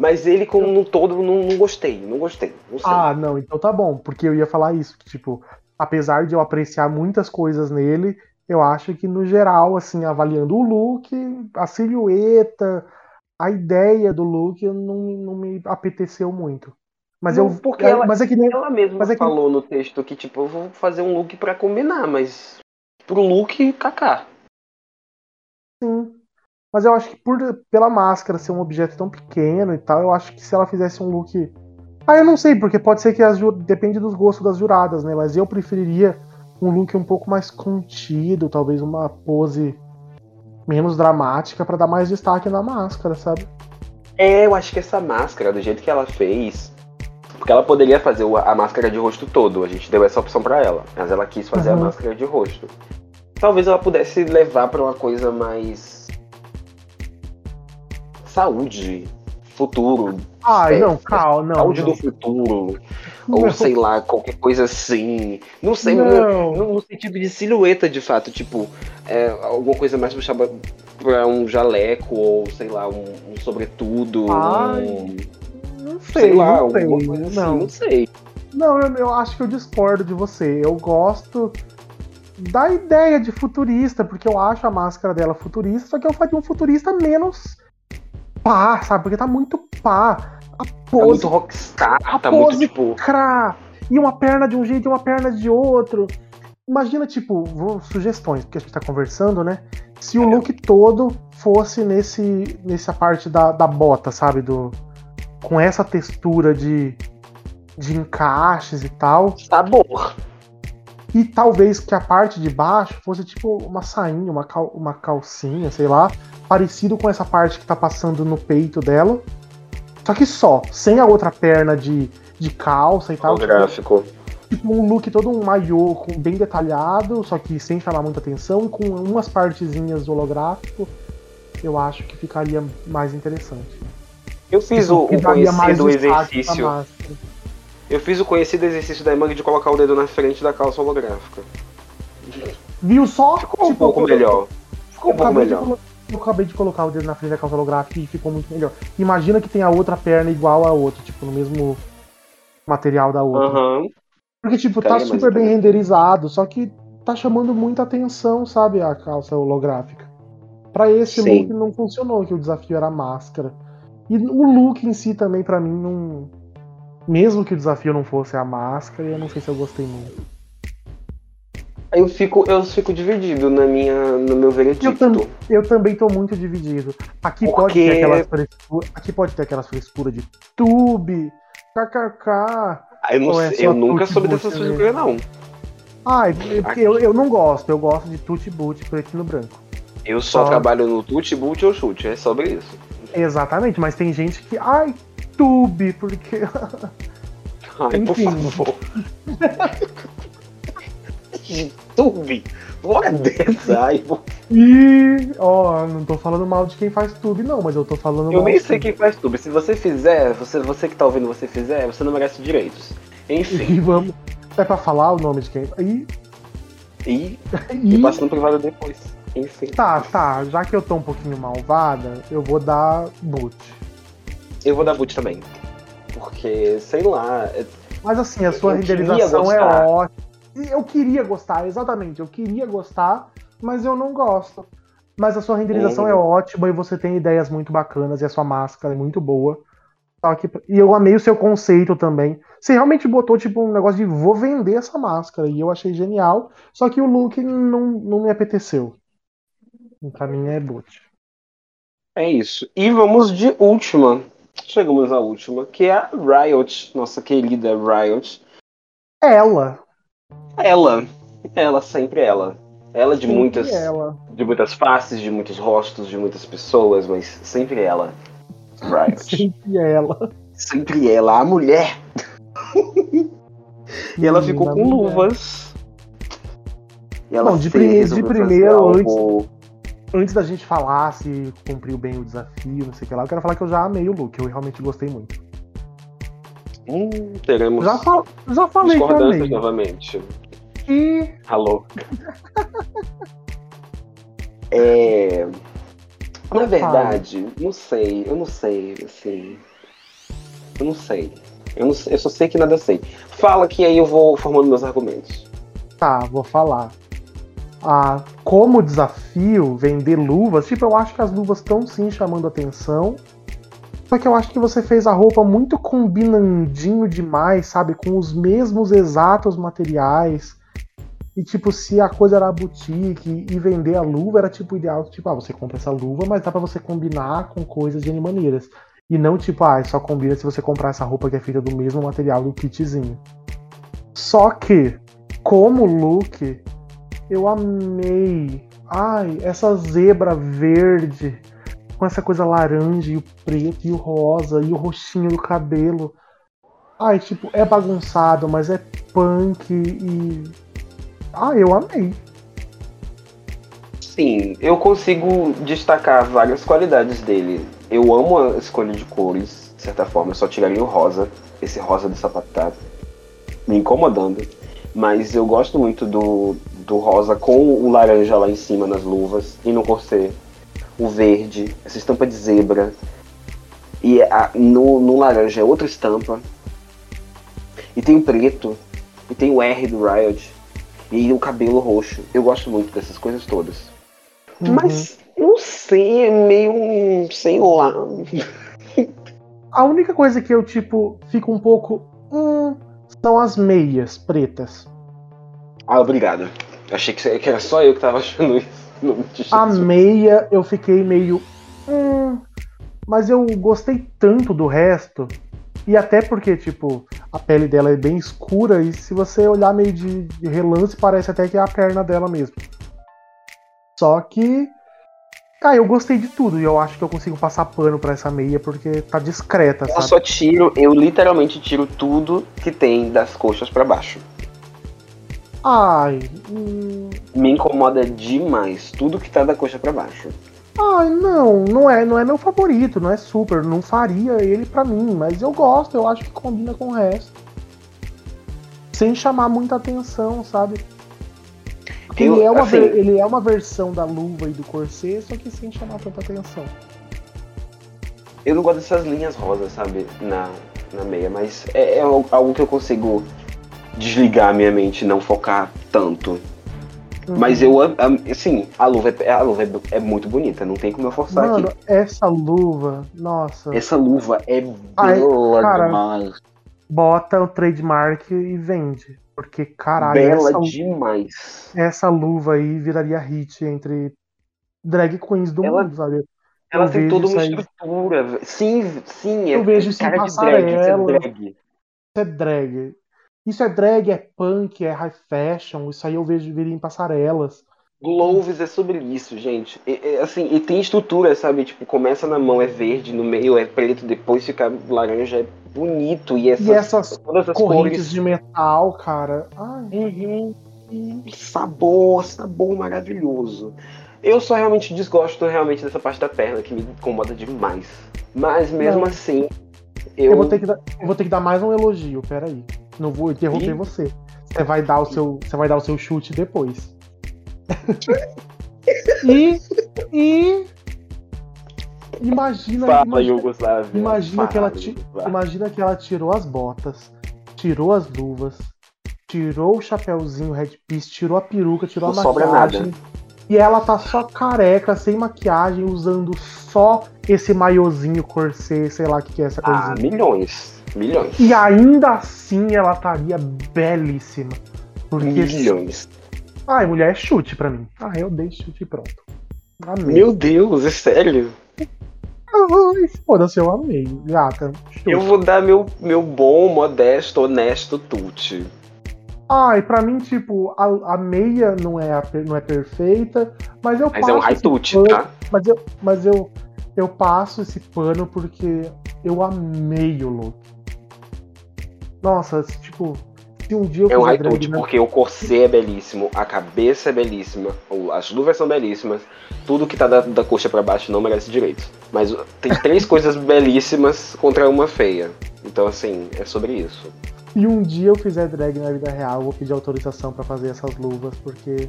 [0.00, 2.00] Mas ele, como um todo, não, não gostei.
[2.00, 2.54] Não gostei.
[2.70, 3.98] Não ah, não, então tá bom.
[3.98, 4.96] Porque eu ia falar isso.
[4.98, 5.44] Que, tipo,
[5.78, 8.16] apesar de eu apreciar muitas coisas nele,
[8.48, 11.10] eu acho que, no geral, assim, avaliando o look,
[11.54, 12.86] a silhueta,
[13.38, 16.72] a ideia do look, não, não me apeteceu muito.
[17.20, 17.60] Mas não, eu.
[17.60, 19.18] Porque ela, mas é que nem, ela mesma mas é que...
[19.18, 22.58] falou no texto que, tipo, eu vou fazer um look para combinar, mas
[23.06, 24.24] pro Luke, Kaká.
[25.84, 26.19] Sim.
[26.72, 27.38] Mas eu acho que por,
[27.70, 31.02] pela máscara ser um objeto tão pequeno e tal, eu acho que se ela fizesse
[31.02, 31.52] um look.
[32.06, 35.14] Ah, eu não sei, porque pode ser que as depende dos gostos das juradas, né?
[35.14, 36.16] Mas eu preferiria
[36.62, 39.78] um look um pouco mais contido, talvez uma pose
[40.66, 43.48] menos dramática para dar mais destaque na máscara, sabe?
[44.16, 46.72] É, eu acho que essa máscara, do jeito que ela fez,
[47.38, 50.62] porque ela poderia fazer a máscara de rosto todo, a gente deu essa opção para
[50.62, 51.76] ela, mas ela quis fazer uhum.
[51.76, 52.66] a máscara de rosto
[53.40, 55.99] talvez ela pudesse levar para uma coisa mais
[58.40, 59.08] saúde,
[59.54, 60.16] futuro.
[60.42, 61.54] Ai, é, não, calma, não.
[61.54, 61.88] Saúde não.
[61.90, 62.80] do futuro.
[63.28, 63.38] Não.
[63.38, 65.40] Ou sei lá, qualquer coisa assim.
[65.62, 68.30] Não sei, no, no, sentido de silhueta, de fato.
[68.30, 68.66] Tipo,
[69.06, 70.50] é, alguma coisa mais puxada
[70.98, 74.26] pra um jaleco, ou sei lá, um, um sobretudo.
[74.32, 75.16] Ai, um,
[75.82, 77.58] não sei, sei lá, não sei, assim, não.
[77.58, 78.08] não sei.
[78.52, 80.62] Não, eu, eu acho que eu discordo de você.
[80.64, 81.52] Eu gosto
[82.38, 86.38] da ideia de futurista, porque eu acho a máscara dela futurista, só que eu faria
[86.38, 87.59] um futurista menos
[88.42, 89.02] pá, sabe?
[89.02, 90.38] Porque tá muito pá.
[90.58, 92.94] A pose, tá muito rockstar, a tá pose muito tipo.
[92.96, 93.56] Crá,
[93.90, 96.06] e uma perna de um jeito e uma perna de outro.
[96.68, 99.58] Imagina, tipo, vou, sugestões, porque a gente tá conversando, né?
[100.00, 104.40] Se o look todo fosse nesse nessa parte da, da bota, sabe?
[104.40, 104.70] Do,
[105.42, 106.96] com essa textura de,
[107.76, 109.36] de encaixes e tal.
[109.36, 110.14] Sabor.
[111.14, 115.70] E talvez que a parte de baixo fosse tipo uma sainha, uma, cal, uma calcinha,
[115.70, 116.10] sei lá,
[116.48, 119.20] parecido com essa parte que tá passando no peito dela.
[120.04, 122.08] Só que só, sem a outra perna de,
[122.38, 123.34] de calça e tal.
[123.34, 124.04] Tipo, gráfico.
[124.48, 128.84] Tipo um look todo um maiô bem detalhado, só que sem chamar muita atenção, com
[128.84, 130.88] umas partezinhas holográfico.
[131.62, 133.80] Eu acho que ficaria mais interessante.
[134.50, 136.66] Eu fiz tipo, o, o conhecido exercício
[137.90, 140.80] eu fiz o conhecido exercício da Emang de colocar o dedo na frente da calça
[140.80, 141.42] holográfica.
[142.80, 143.36] Viu só?
[143.38, 144.46] Ficou tipo, um pouco melhor.
[144.92, 145.78] Ficou um pouco melhor.
[146.08, 148.70] eu acabei de colocar o dedo na frente da calça holográfica e ficou muito melhor.
[148.96, 151.76] Imagina que tem a outra perna igual a outra, tipo, no mesmo
[152.64, 153.48] material da outra.
[153.48, 153.88] Aham.
[154.40, 156.72] Porque, tipo, tá super bem renderizado, só que
[157.04, 160.08] tá chamando muita atenção, sabe, a calça holográfica.
[160.72, 161.40] Pra esse Sim.
[161.40, 163.52] look não funcionou, que o desafio era a máscara.
[164.08, 166.39] E o look em si também, pra mim, não.
[167.10, 170.22] Mesmo que o desafio não fosse a máscara, eu não sei se eu gostei muito.
[171.92, 174.92] Eu fico, eu fico dividido na minha, no meu Eu, veredicto.
[174.96, 176.94] tam- eu também tô muito dividido.
[177.20, 178.90] Aqui pode Porque- ter aquelas frescuras.
[178.94, 180.22] Aqui pode ter aquelas frescuras de
[180.54, 181.32] tube,
[181.74, 182.30] kkk.
[182.30, 184.76] Ah, Eu, não é eu nunca soube dessas mesmo?
[184.76, 185.16] coisas, não.
[186.06, 186.32] Ai,
[186.62, 189.58] porque eu, eu não gosto, eu gosto de tutti boot preto e no branco.
[190.04, 192.06] Eu só Só- trabalho no tute, boot ou chute.
[192.06, 192.78] É sobre isso.
[193.12, 194.56] Exatamente, mas tem gente que.
[194.56, 194.94] Ai,
[195.40, 196.42] tube, porque.
[197.80, 198.50] Ai, por Enfim.
[198.50, 198.74] favor.
[201.96, 202.44] Tube.
[202.82, 203.80] Bora dessa.
[203.80, 204.18] Ai, pô.
[204.50, 205.32] E.
[205.38, 208.42] Ó, não tô falando mal de quem faz tube, não, mas eu tô falando eu
[208.42, 209.38] nem sei quem faz tube.
[209.38, 212.92] Se você fizer, você, você que tá ouvindo você fizer, você não merece direitos.
[213.28, 213.74] Enfim.
[213.74, 214.14] E vamos.
[214.58, 215.64] É pra falar o nome de quem.
[215.78, 216.06] E.
[217.06, 217.38] E,
[217.72, 217.94] e...
[217.94, 218.98] e passa no privado depois.
[219.34, 219.66] Enfim.
[219.66, 223.56] Tá, tá, já que eu tô um pouquinho malvada, eu vou dar boot.
[224.64, 225.40] Eu vou dar boot também.
[226.14, 227.44] Porque, sei lá.
[227.46, 227.66] é-
[228.02, 230.10] Mas assim, a sua renderização é ótima.
[230.70, 232.20] Eu queria gostar, exatamente.
[232.20, 233.30] Eu queria gostar,
[233.62, 234.66] mas eu não gosto.
[235.18, 236.10] Mas a sua renderização Uhum.
[236.10, 239.58] é ótima e você tem ideias muito bacanas e a sua máscara é muito boa.
[240.22, 242.38] Só que, e eu amei o seu conceito também.
[242.60, 246.50] Você realmente botou tipo um negócio de vou vender essa máscara e eu achei genial.
[246.74, 248.96] Só que o look não, não me apeteceu.
[250.12, 251.02] Pra mim é boot.
[252.16, 252.68] É isso.
[252.76, 254.20] E vamos de última.
[254.64, 258.42] Chegamos à última, que é a Riot, nossa querida Riot.
[259.22, 259.78] Ela.
[260.56, 261.04] Ela.
[261.54, 262.56] Ela, sempre ela.
[262.92, 264.16] Ela de sempre muitas, Ela.
[264.32, 268.12] de muitas faces, de muitos rostos, de muitas pessoas, mas sempre ela.
[268.82, 269.22] Riot.
[269.36, 270.30] Sempre ela.
[270.52, 271.96] sempre ela, a mulher.
[274.18, 275.74] E ela ficou com Menina, luvas.
[277.30, 279.46] E ela Bom, de fez, prime- de primeiro, algo-
[280.12, 283.28] Antes da gente falar se cumpriu bem o desafio, não sei o que lá, eu
[283.28, 285.40] quero falar que eu já amei o look, eu realmente gostei muito.
[286.88, 288.00] Hum, teremos Já,
[288.48, 289.48] já falei que eu amei.
[289.48, 290.20] novamente.
[290.88, 291.84] E Alô.
[294.72, 295.48] É.
[296.52, 299.58] Na verdade, não sei, eu não sei, assim.
[300.78, 301.32] Eu não sei.
[301.76, 303.00] Eu, não eu só sei que nada sei.
[303.28, 305.48] Fala que aí eu vou formando meus argumentos.
[305.98, 306.92] tá, vou falar.
[307.82, 313.16] Ah, como desafio, vender luvas, tipo, eu acho que as luvas estão sim chamando atenção.
[314.06, 317.94] Só que eu acho que você fez a roupa muito combinandinho demais, sabe?
[317.94, 320.58] Com os mesmos exatos materiais.
[321.36, 325.28] E tipo, se a coisa era boutique e vender a luva era tipo ideal, tipo,
[325.28, 328.68] ah, você compra essa luva, mas dá pra você combinar com coisas de maneiras.
[329.08, 331.74] E não tipo, ah, só combina se você comprar essa roupa que é feita do
[331.76, 333.18] mesmo material do kitzinho.
[334.12, 334.98] Só que,
[335.42, 336.62] como look,
[337.30, 338.68] eu amei.
[338.88, 341.40] Ai, essa zebra verde
[341.96, 346.12] com essa coisa laranja e o preto e o rosa e o roxinho do cabelo.
[346.98, 348.78] Ai, tipo, é bagunçado, mas é
[349.12, 350.44] punk e.
[351.32, 352.12] Ah, eu amei.
[354.00, 357.64] Sim, eu consigo destacar várias qualidades dele.
[357.90, 360.32] Eu amo a escolha de cores, de certa forma.
[360.32, 361.28] Eu só tiraria o rosa,
[361.62, 362.74] esse rosa do sapatado,
[363.68, 364.46] me incomodando.
[364.94, 369.56] Mas eu gosto muito do, do rosa com o laranja lá em cima nas luvas
[369.64, 370.32] e no corset.
[370.98, 372.92] O verde, essa estampa de zebra.
[374.02, 376.40] E a- no, no laranja é outra estampa.
[377.96, 378.76] E tem o preto.
[379.30, 380.52] E tem o R do Riot.
[381.12, 382.22] E o cabelo roxo.
[382.34, 383.82] Eu gosto muito dessas coisas todas.
[384.60, 384.74] Uhum.
[384.74, 387.30] Mas não sei, é meio.
[387.32, 387.92] sei lá.
[389.72, 392.02] A única coisa que eu, tipo, fico um pouco.
[393.22, 394.88] São as meias pretas.
[395.86, 396.48] Ah, obrigado.
[396.92, 398.80] Achei que era só eu que tava achando isso.
[399.50, 401.40] A meia eu fiquei meio.
[401.88, 402.38] Hum,
[403.06, 405.26] mas eu gostei tanto do resto.
[405.86, 409.92] E até porque, tipo, a pele dela é bem escura e se você olhar meio
[409.92, 412.54] de, de relance, parece até que é a perna dela mesmo.
[413.98, 414.68] Só que.
[415.62, 418.30] Ah, eu gostei de tudo e eu acho que eu consigo passar pano pra essa
[418.30, 420.08] meia porque tá discreta, Eu sabe?
[420.08, 424.18] só tiro, eu literalmente tiro tudo que tem das coxas pra baixo.
[425.62, 426.18] Ai.
[426.50, 430.30] hum, Me incomoda demais tudo que tá da coxa pra baixo.
[430.78, 434.82] Ai, não, não é, não é meu favorito, não é super, não faria ele pra
[434.82, 437.32] mim, mas eu gosto, eu acho que combina com o resto.
[438.92, 440.82] Sem chamar muita atenção, sabe?
[442.22, 445.50] Ele, é uma assim- ele é uma versão da luva e do corset, só que
[445.50, 446.64] sem chamar tanta atenção.
[448.44, 450.06] Eu não gosto dessas linhas rosas, sabe?
[450.20, 450.50] Na,
[450.92, 453.22] na meia, mas é, é algo que eu consigo
[453.96, 456.40] desligar a minha mente e não focar tanto.
[457.38, 457.76] Mas eu,
[458.28, 461.46] assim, a luva, é, a luva é, é muito bonita, não tem como eu forçar
[461.46, 461.76] Mano, aqui.
[461.86, 463.74] essa luva, nossa.
[463.74, 464.64] Essa luva é
[464.96, 466.32] Ai, bela cara, demais.
[466.88, 469.18] Bota o trademark e vende.
[469.40, 471.70] Porque, caralho, bela essa, demais.
[471.74, 474.12] essa luva aí viraria hit entre
[474.84, 476.24] drag queens do Ela- mundo, sabe?
[476.72, 477.50] Ela Eu tem toda uma aí.
[477.50, 478.44] estrutura.
[478.44, 481.06] Sim, sim, é Eu vejo isso em drag, isso é passarela.
[481.06, 481.48] drag.
[481.48, 481.56] Isso
[482.16, 482.94] é drag.
[483.46, 485.90] Isso é drag, é punk, é high fashion.
[485.90, 487.64] Isso aí eu vejo viria em passarelas.
[488.02, 489.80] Gloves é sobre isso, gente.
[489.86, 491.64] E- e, assim, e tem estrutura, sabe?
[491.64, 496.36] Tipo, começa na mão é verde, no meio é preto, depois fica laranja, é bonito.
[496.38, 498.10] E essas, E essas todas as correntes cores.
[498.10, 499.48] de metal, cara.
[499.56, 500.54] Ai, Uhum.
[500.92, 503.72] Hum, Sabor, sabor maravilhoso.
[504.22, 507.86] Eu só realmente desgosto realmente dessa parte da perna, que me incomoda demais.
[508.34, 509.06] Mas mesmo Não.
[509.08, 509.48] assim,
[510.16, 510.32] eu.
[510.32, 512.64] eu, vou ter que dar, eu vou ter que dar mais um elogio, peraí.
[512.98, 513.74] Não vou interromper Ih.
[513.74, 514.12] você.
[514.52, 516.94] Você vai dar o seu, você vai dar o seu chute depois.
[519.24, 519.58] e
[520.12, 520.66] e
[522.20, 523.42] imagina, Fala, imagina,
[523.94, 524.96] imagina que ela ti-
[525.26, 527.10] imagina que ela tirou as botas,
[527.56, 528.58] tirou as luvas,
[529.28, 532.92] tirou o chapéuzinho headpiece, tirou a peruca, tirou Não a maquiagem.
[533.48, 539.22] E ela tá só careca, sem maquiagem, usando só esse maiozinho corset, sei lá o
[539.22, 540.10] que, que é essa Ah, coisinha.
[540.10, 540.80] milhões.
[540.94, 541.38] Milhões.
[541.38, 543.36] E ainda assim ela estaria
[543.72, 544.50] belíssima.
[545.08, 545.26] Porque.
[545.26, 546.08] Milhões.
[546.66, 547.88] Ai, mulher é chute pra mim.
[548.00, 549.14] Ah, eu dei chute e pronto.
[550.04, 551.50] Meu Deus, é sério?
[553.26, 554.04] Foda-se, eu amei.
[554.24, 554.72] Gata.
[554.90, 555.10] chute.
[555.10, 558.66] Eu vou dar meu, meu bom, modesto, honesto tute.
[559.48, 564.10] Ai, pra mim, tipo, a, a meia não é, a não é perfeita, mas eu
[564.10, 565.30] Mas é um passo high esse tute, pano- tá?
[565.50, 566.50] Mas eu, mas eu,
[566.96, 568.82] eu passo esse pano porque
[569.24, 570.54] eu amei o look.
[572.22, 573.16] Nossa, tipo,
[573.70, 574.76] se um dia eu É um tute, né?
[574.76, 577.70] porque o corset é belíssimo, a cabeça é belíssima,
[578.12, 579.20] as luvas são belíssimas,
[579.64, 581.88] tudo que tá da, da coxa pra baixo não merece direito.
[582.10, 585.30] Mas tem três coisas belíssimas contra uma feia.
[585.64, 587.12] Então, assim, é sobre isso.
[587.52, 590.70] Se um dia eu fizer drag na vida real, eu vou pedir autorização pra fazer
[590.70, 591.88] essas luvas, porque.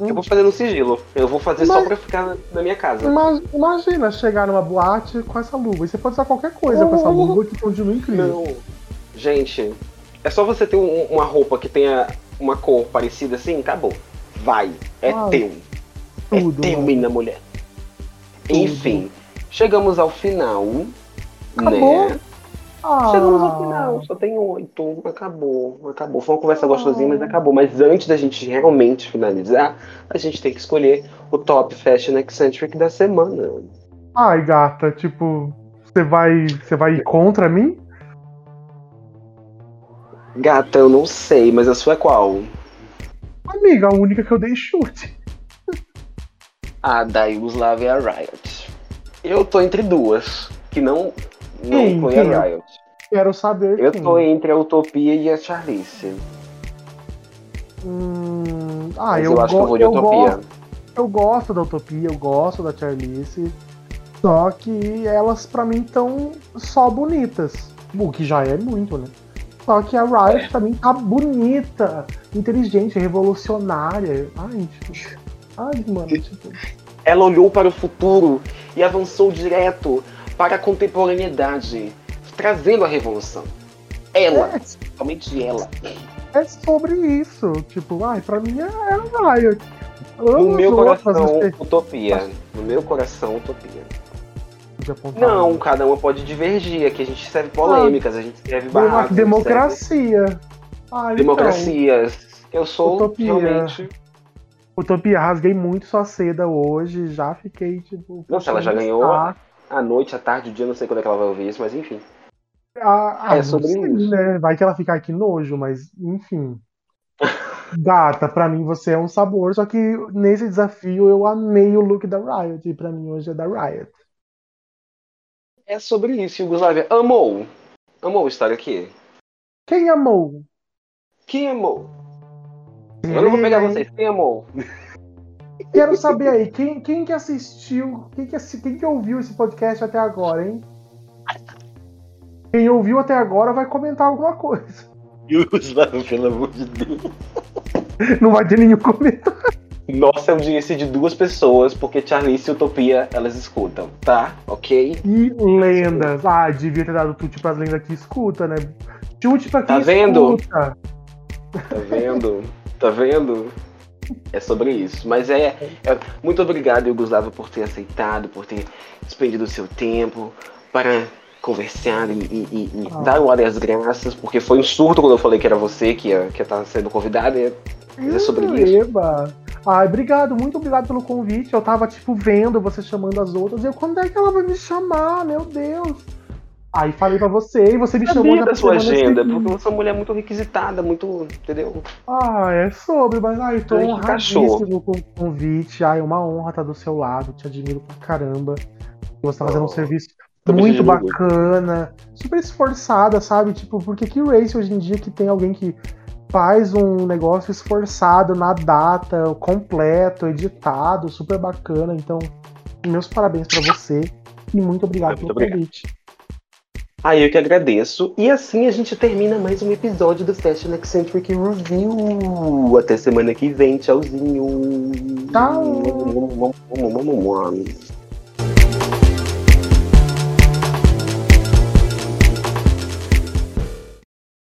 [0.00, 0.98] Eu vou fazer no sigilo.
[1.14, 3.04] Eu vou fazer só pra ficar na, minha casa.
[3.04, 5.84] Ima- Imagina chegar numa boate com essa luva.
[5.84, 8.44] E você pode usar qualquer coisa com essa luva que continua incrível.
[8.46, 8.56] Não.
[9.16, 9.74] Gente,
[10.24, 12.06] é só você ter um- uma roupa que tenha
[12.40, 13.92] uma cor parecida assim, acabou.
[14.36, 14.70] Vai.
[15.02, 15.50] É Ah, teu.
[16.30, 16.64] Tudo.
[16.66, 17.38] é teu, menina mulher.
[18.46, 18.58] Tudo.
[18.58, 19.10] Enfim,
[19.50, 20.64] chegamos ao final.
[21.56, 22.08] Acabou?
[22.08, 22.20] Né?
[22.82, 25.02] Ah, Chegamos ao final, só tem oito.
[25.04, 26.20] Acabou, acabou.
[26.20, 26.68] Foi uma conversa Ah.
[26.68, 27.52] gostosinha, mas acabou.
[27.52, 29.76] Mas antes da gente realmente finalizar,
[30.08, 33.50] a gente tem que escolher o top fashion eccentric da semana.
[34.14, 35.52] Ai, gata, tipo,
[35.84, 37.76] você vai, você vai ir contra mim?
[40.38, 42.42] Gata, eu não sei, mas a sua é qual?
[43.48, 45.16] Amiga, a única que eu dei chute.
[46.82, 48.70] A da Yugoslavia Riot.
[49.24, 51.12] Eu tô entre duas, que não,
[51.64, 51.96] não Quem?
[51.96, 52.34] inclui Quem?
[52.34, 52.64] a Riot.
[53.10, 54.02] Quero saber Eu quem.
[54.02, 56.14] tô entre a Utopia e a Charlize.
[57.84, 60.18] Hum, ah, mas eu, eu, acho que eu vou de eu Utopia.
[60.36, 60.46] gosto,
[60.96, 63.52] eu gosto da Utopia, eu gosto da Charlize.
[64.20, 67.72] Só que elas, pra mim, estão só bonitas.
[67.98, 69.06] O que já é muito, né?
[69.68, 70.48] Só que a Riot É.
[70.48, 74.26] também tá bonita, inteligente, revolucionária.
[74.34, 75.18] Ai, tipo.
[75.58, 76.48] Ai, mano, tipo.
[77.04, 78.40] Ela olhou para o futuro
[78.74, 80.02] e avançou direto
[80.38, 81.92] para a contemporaneidade,
[82.34, 83.44] trazendo a revolução.
[84.14, 84.60] Ela, É,
[84.96, 85.68] somente ela.
[86.32, 87.52] é sobre isso.
[87.68, 89.58] Tipo, ai, pra mim é a Riot.
[90.16, 91.12] No meu coração,
[91.42, 92.26] mas utopia.
[92.54, 93.82] No meu coração, utopia.
[94.94, 95.20] De apontar.
[95.20, 96.86] Não, cada uma pode divergir.
[96.86, 100.24] Aqui a gente serve polêmicas, a gente a gente democracia.
[100.90, 102.44] Ah, então, Democracias.
[102.52, 103.34] Eu sou Utopia.
[103.34, 103.88] realmente.
[104.76, 108.24] Utopia, rasguei muito sua seda hoje, já fiquei, tipo.
[108.28, 109.38] Nossa, ela já ganhou saco.
[109.68, 111.60] à noite, à tarde, o dia, não sei quando é que ela vai ouvir isso,
[111.60, 112.00] mas enfim.
[112.80, 114.10] Ah, ah, É não sobre sei, isso.
[114.10, 114.38] né?
[114.38, 116.58] Vai que ela ficar aqui nojo, mas enfim.
[117.78, 119.76] Gata, pra mim você é um sabor, só que
[120.12, 123.90] nesse desafio eu amei o look da Riot, e pra mim hoje é da Riot.
[125.68, 126.86] É sobre isso, Yugoslávia.
[126.88, 127.46] Amou.
[128.00, 128.88] Amou estar aqui.
[129.66, 130.42] Quem amou?
[131.26, 131.90] Quem amou?
[133.04, 133.90] Eu não vou pegar vocês.
[133.90, 134.46] Quem amou?
[135.70, 139.98] Quero saber aí, quem, quem que assistiu, quem que, quem que ouviu esse podcast até
[139.98, 140.62] agora, hein?
[142.50, 144.90] Quem ouviu até agora vai comentar alguma coisa.
[145.30, 147.02] Yugoslávia, pelo amor de Deus.
[148.22, 149.67] Não vai ter nenhum comentário.
[149.88, 154.34] Nossa audiência de duas pessoas, porque Charlize e Utopia elas escutam, tá?
[154.46, 154.96] Ok?
[155.04, 156.24] E lendas.
[156.26, 158.56] Ah, devia ter dado tute pras lendas que escuta, né?
[159.20, 160.36] Tute pra quem Tá vendo?
[160.36, 160.76] escuta.
[161.52, 162.42] Tá vendo?
[162.78, 163.46] Tá vendo?
[164.32, 165.08] É sobre isso.
[165.08, 168.64] Mas é, é- Muito obrigado, Gustavo, por ter aceitado, por ter
[169.02, 170.32] despendido o seu tempo
[170.72, 171.04] para
[171.42, 173.00] conversar e, e- e- Ah.
[173.02, 175.94] dar o ar das graças, porque foi um surto quando eu falei que era você
[175.94, 177.38] que ia que ia estar sendo convidado.
[177.38, 177.52] e-
[177.96, 178.76] Mas é sobre isso.
[178.76, 179.32] Eba.
[179.66, 181.52] Ai, obrigado, muito obrigado pelo convite.
[181.52, 183.62] Eu tava, tipo, vendo você chamando as outras.
[183.62, 185.24] E eu, quando é que ela vai me chamar?
[185.24, 186.04] Meu Deus.
[186.72, 189.66] Aí falei pra você e você me chamou Sabia da pra sua agenda, porque você
[189.66, 191.26] é uma mulher muito requisitada, muito.
[191.42, 191.82] Entendeu?
[192.06, 195.82] Ah, é sobre, mas ai, tô honradíssimo com o convite.
[195.82, 198.54] Ai, é uma honra estar do seu lado, te admiro pra caramba.
[199.22, 200.14] Você tá fazendo um Oh, serviço te
[200.46, 200.84] admiro muito.
[200.84, 203.54] bacana, super esforçada, sabe?
[203.54, 205.74] Tipo, porque que race hoje em dia que tem alguém que
[206.30, 211.94] faz um negócio esforçado na data, completo, editado, super bacana.
[211.94, 212.18] Então,
[212.86, 214.00] meus parabéns pra você
[214.54, 215.58] e muito obrigado Muito pelo obrigado.
[215.58, 215.82] convite.
[217.02, 218.12] Aí eu que agradeço.
[218.18, 222.76] E assim a gente termina mais um episódio do Fashion Eccentric Review.
[222.76, 223.78] Até semana que vem.
[223.78, 224.90] Tchauzinho.
[225.30, 225.82] Tchau.
[226.74, 227.97] Tchau.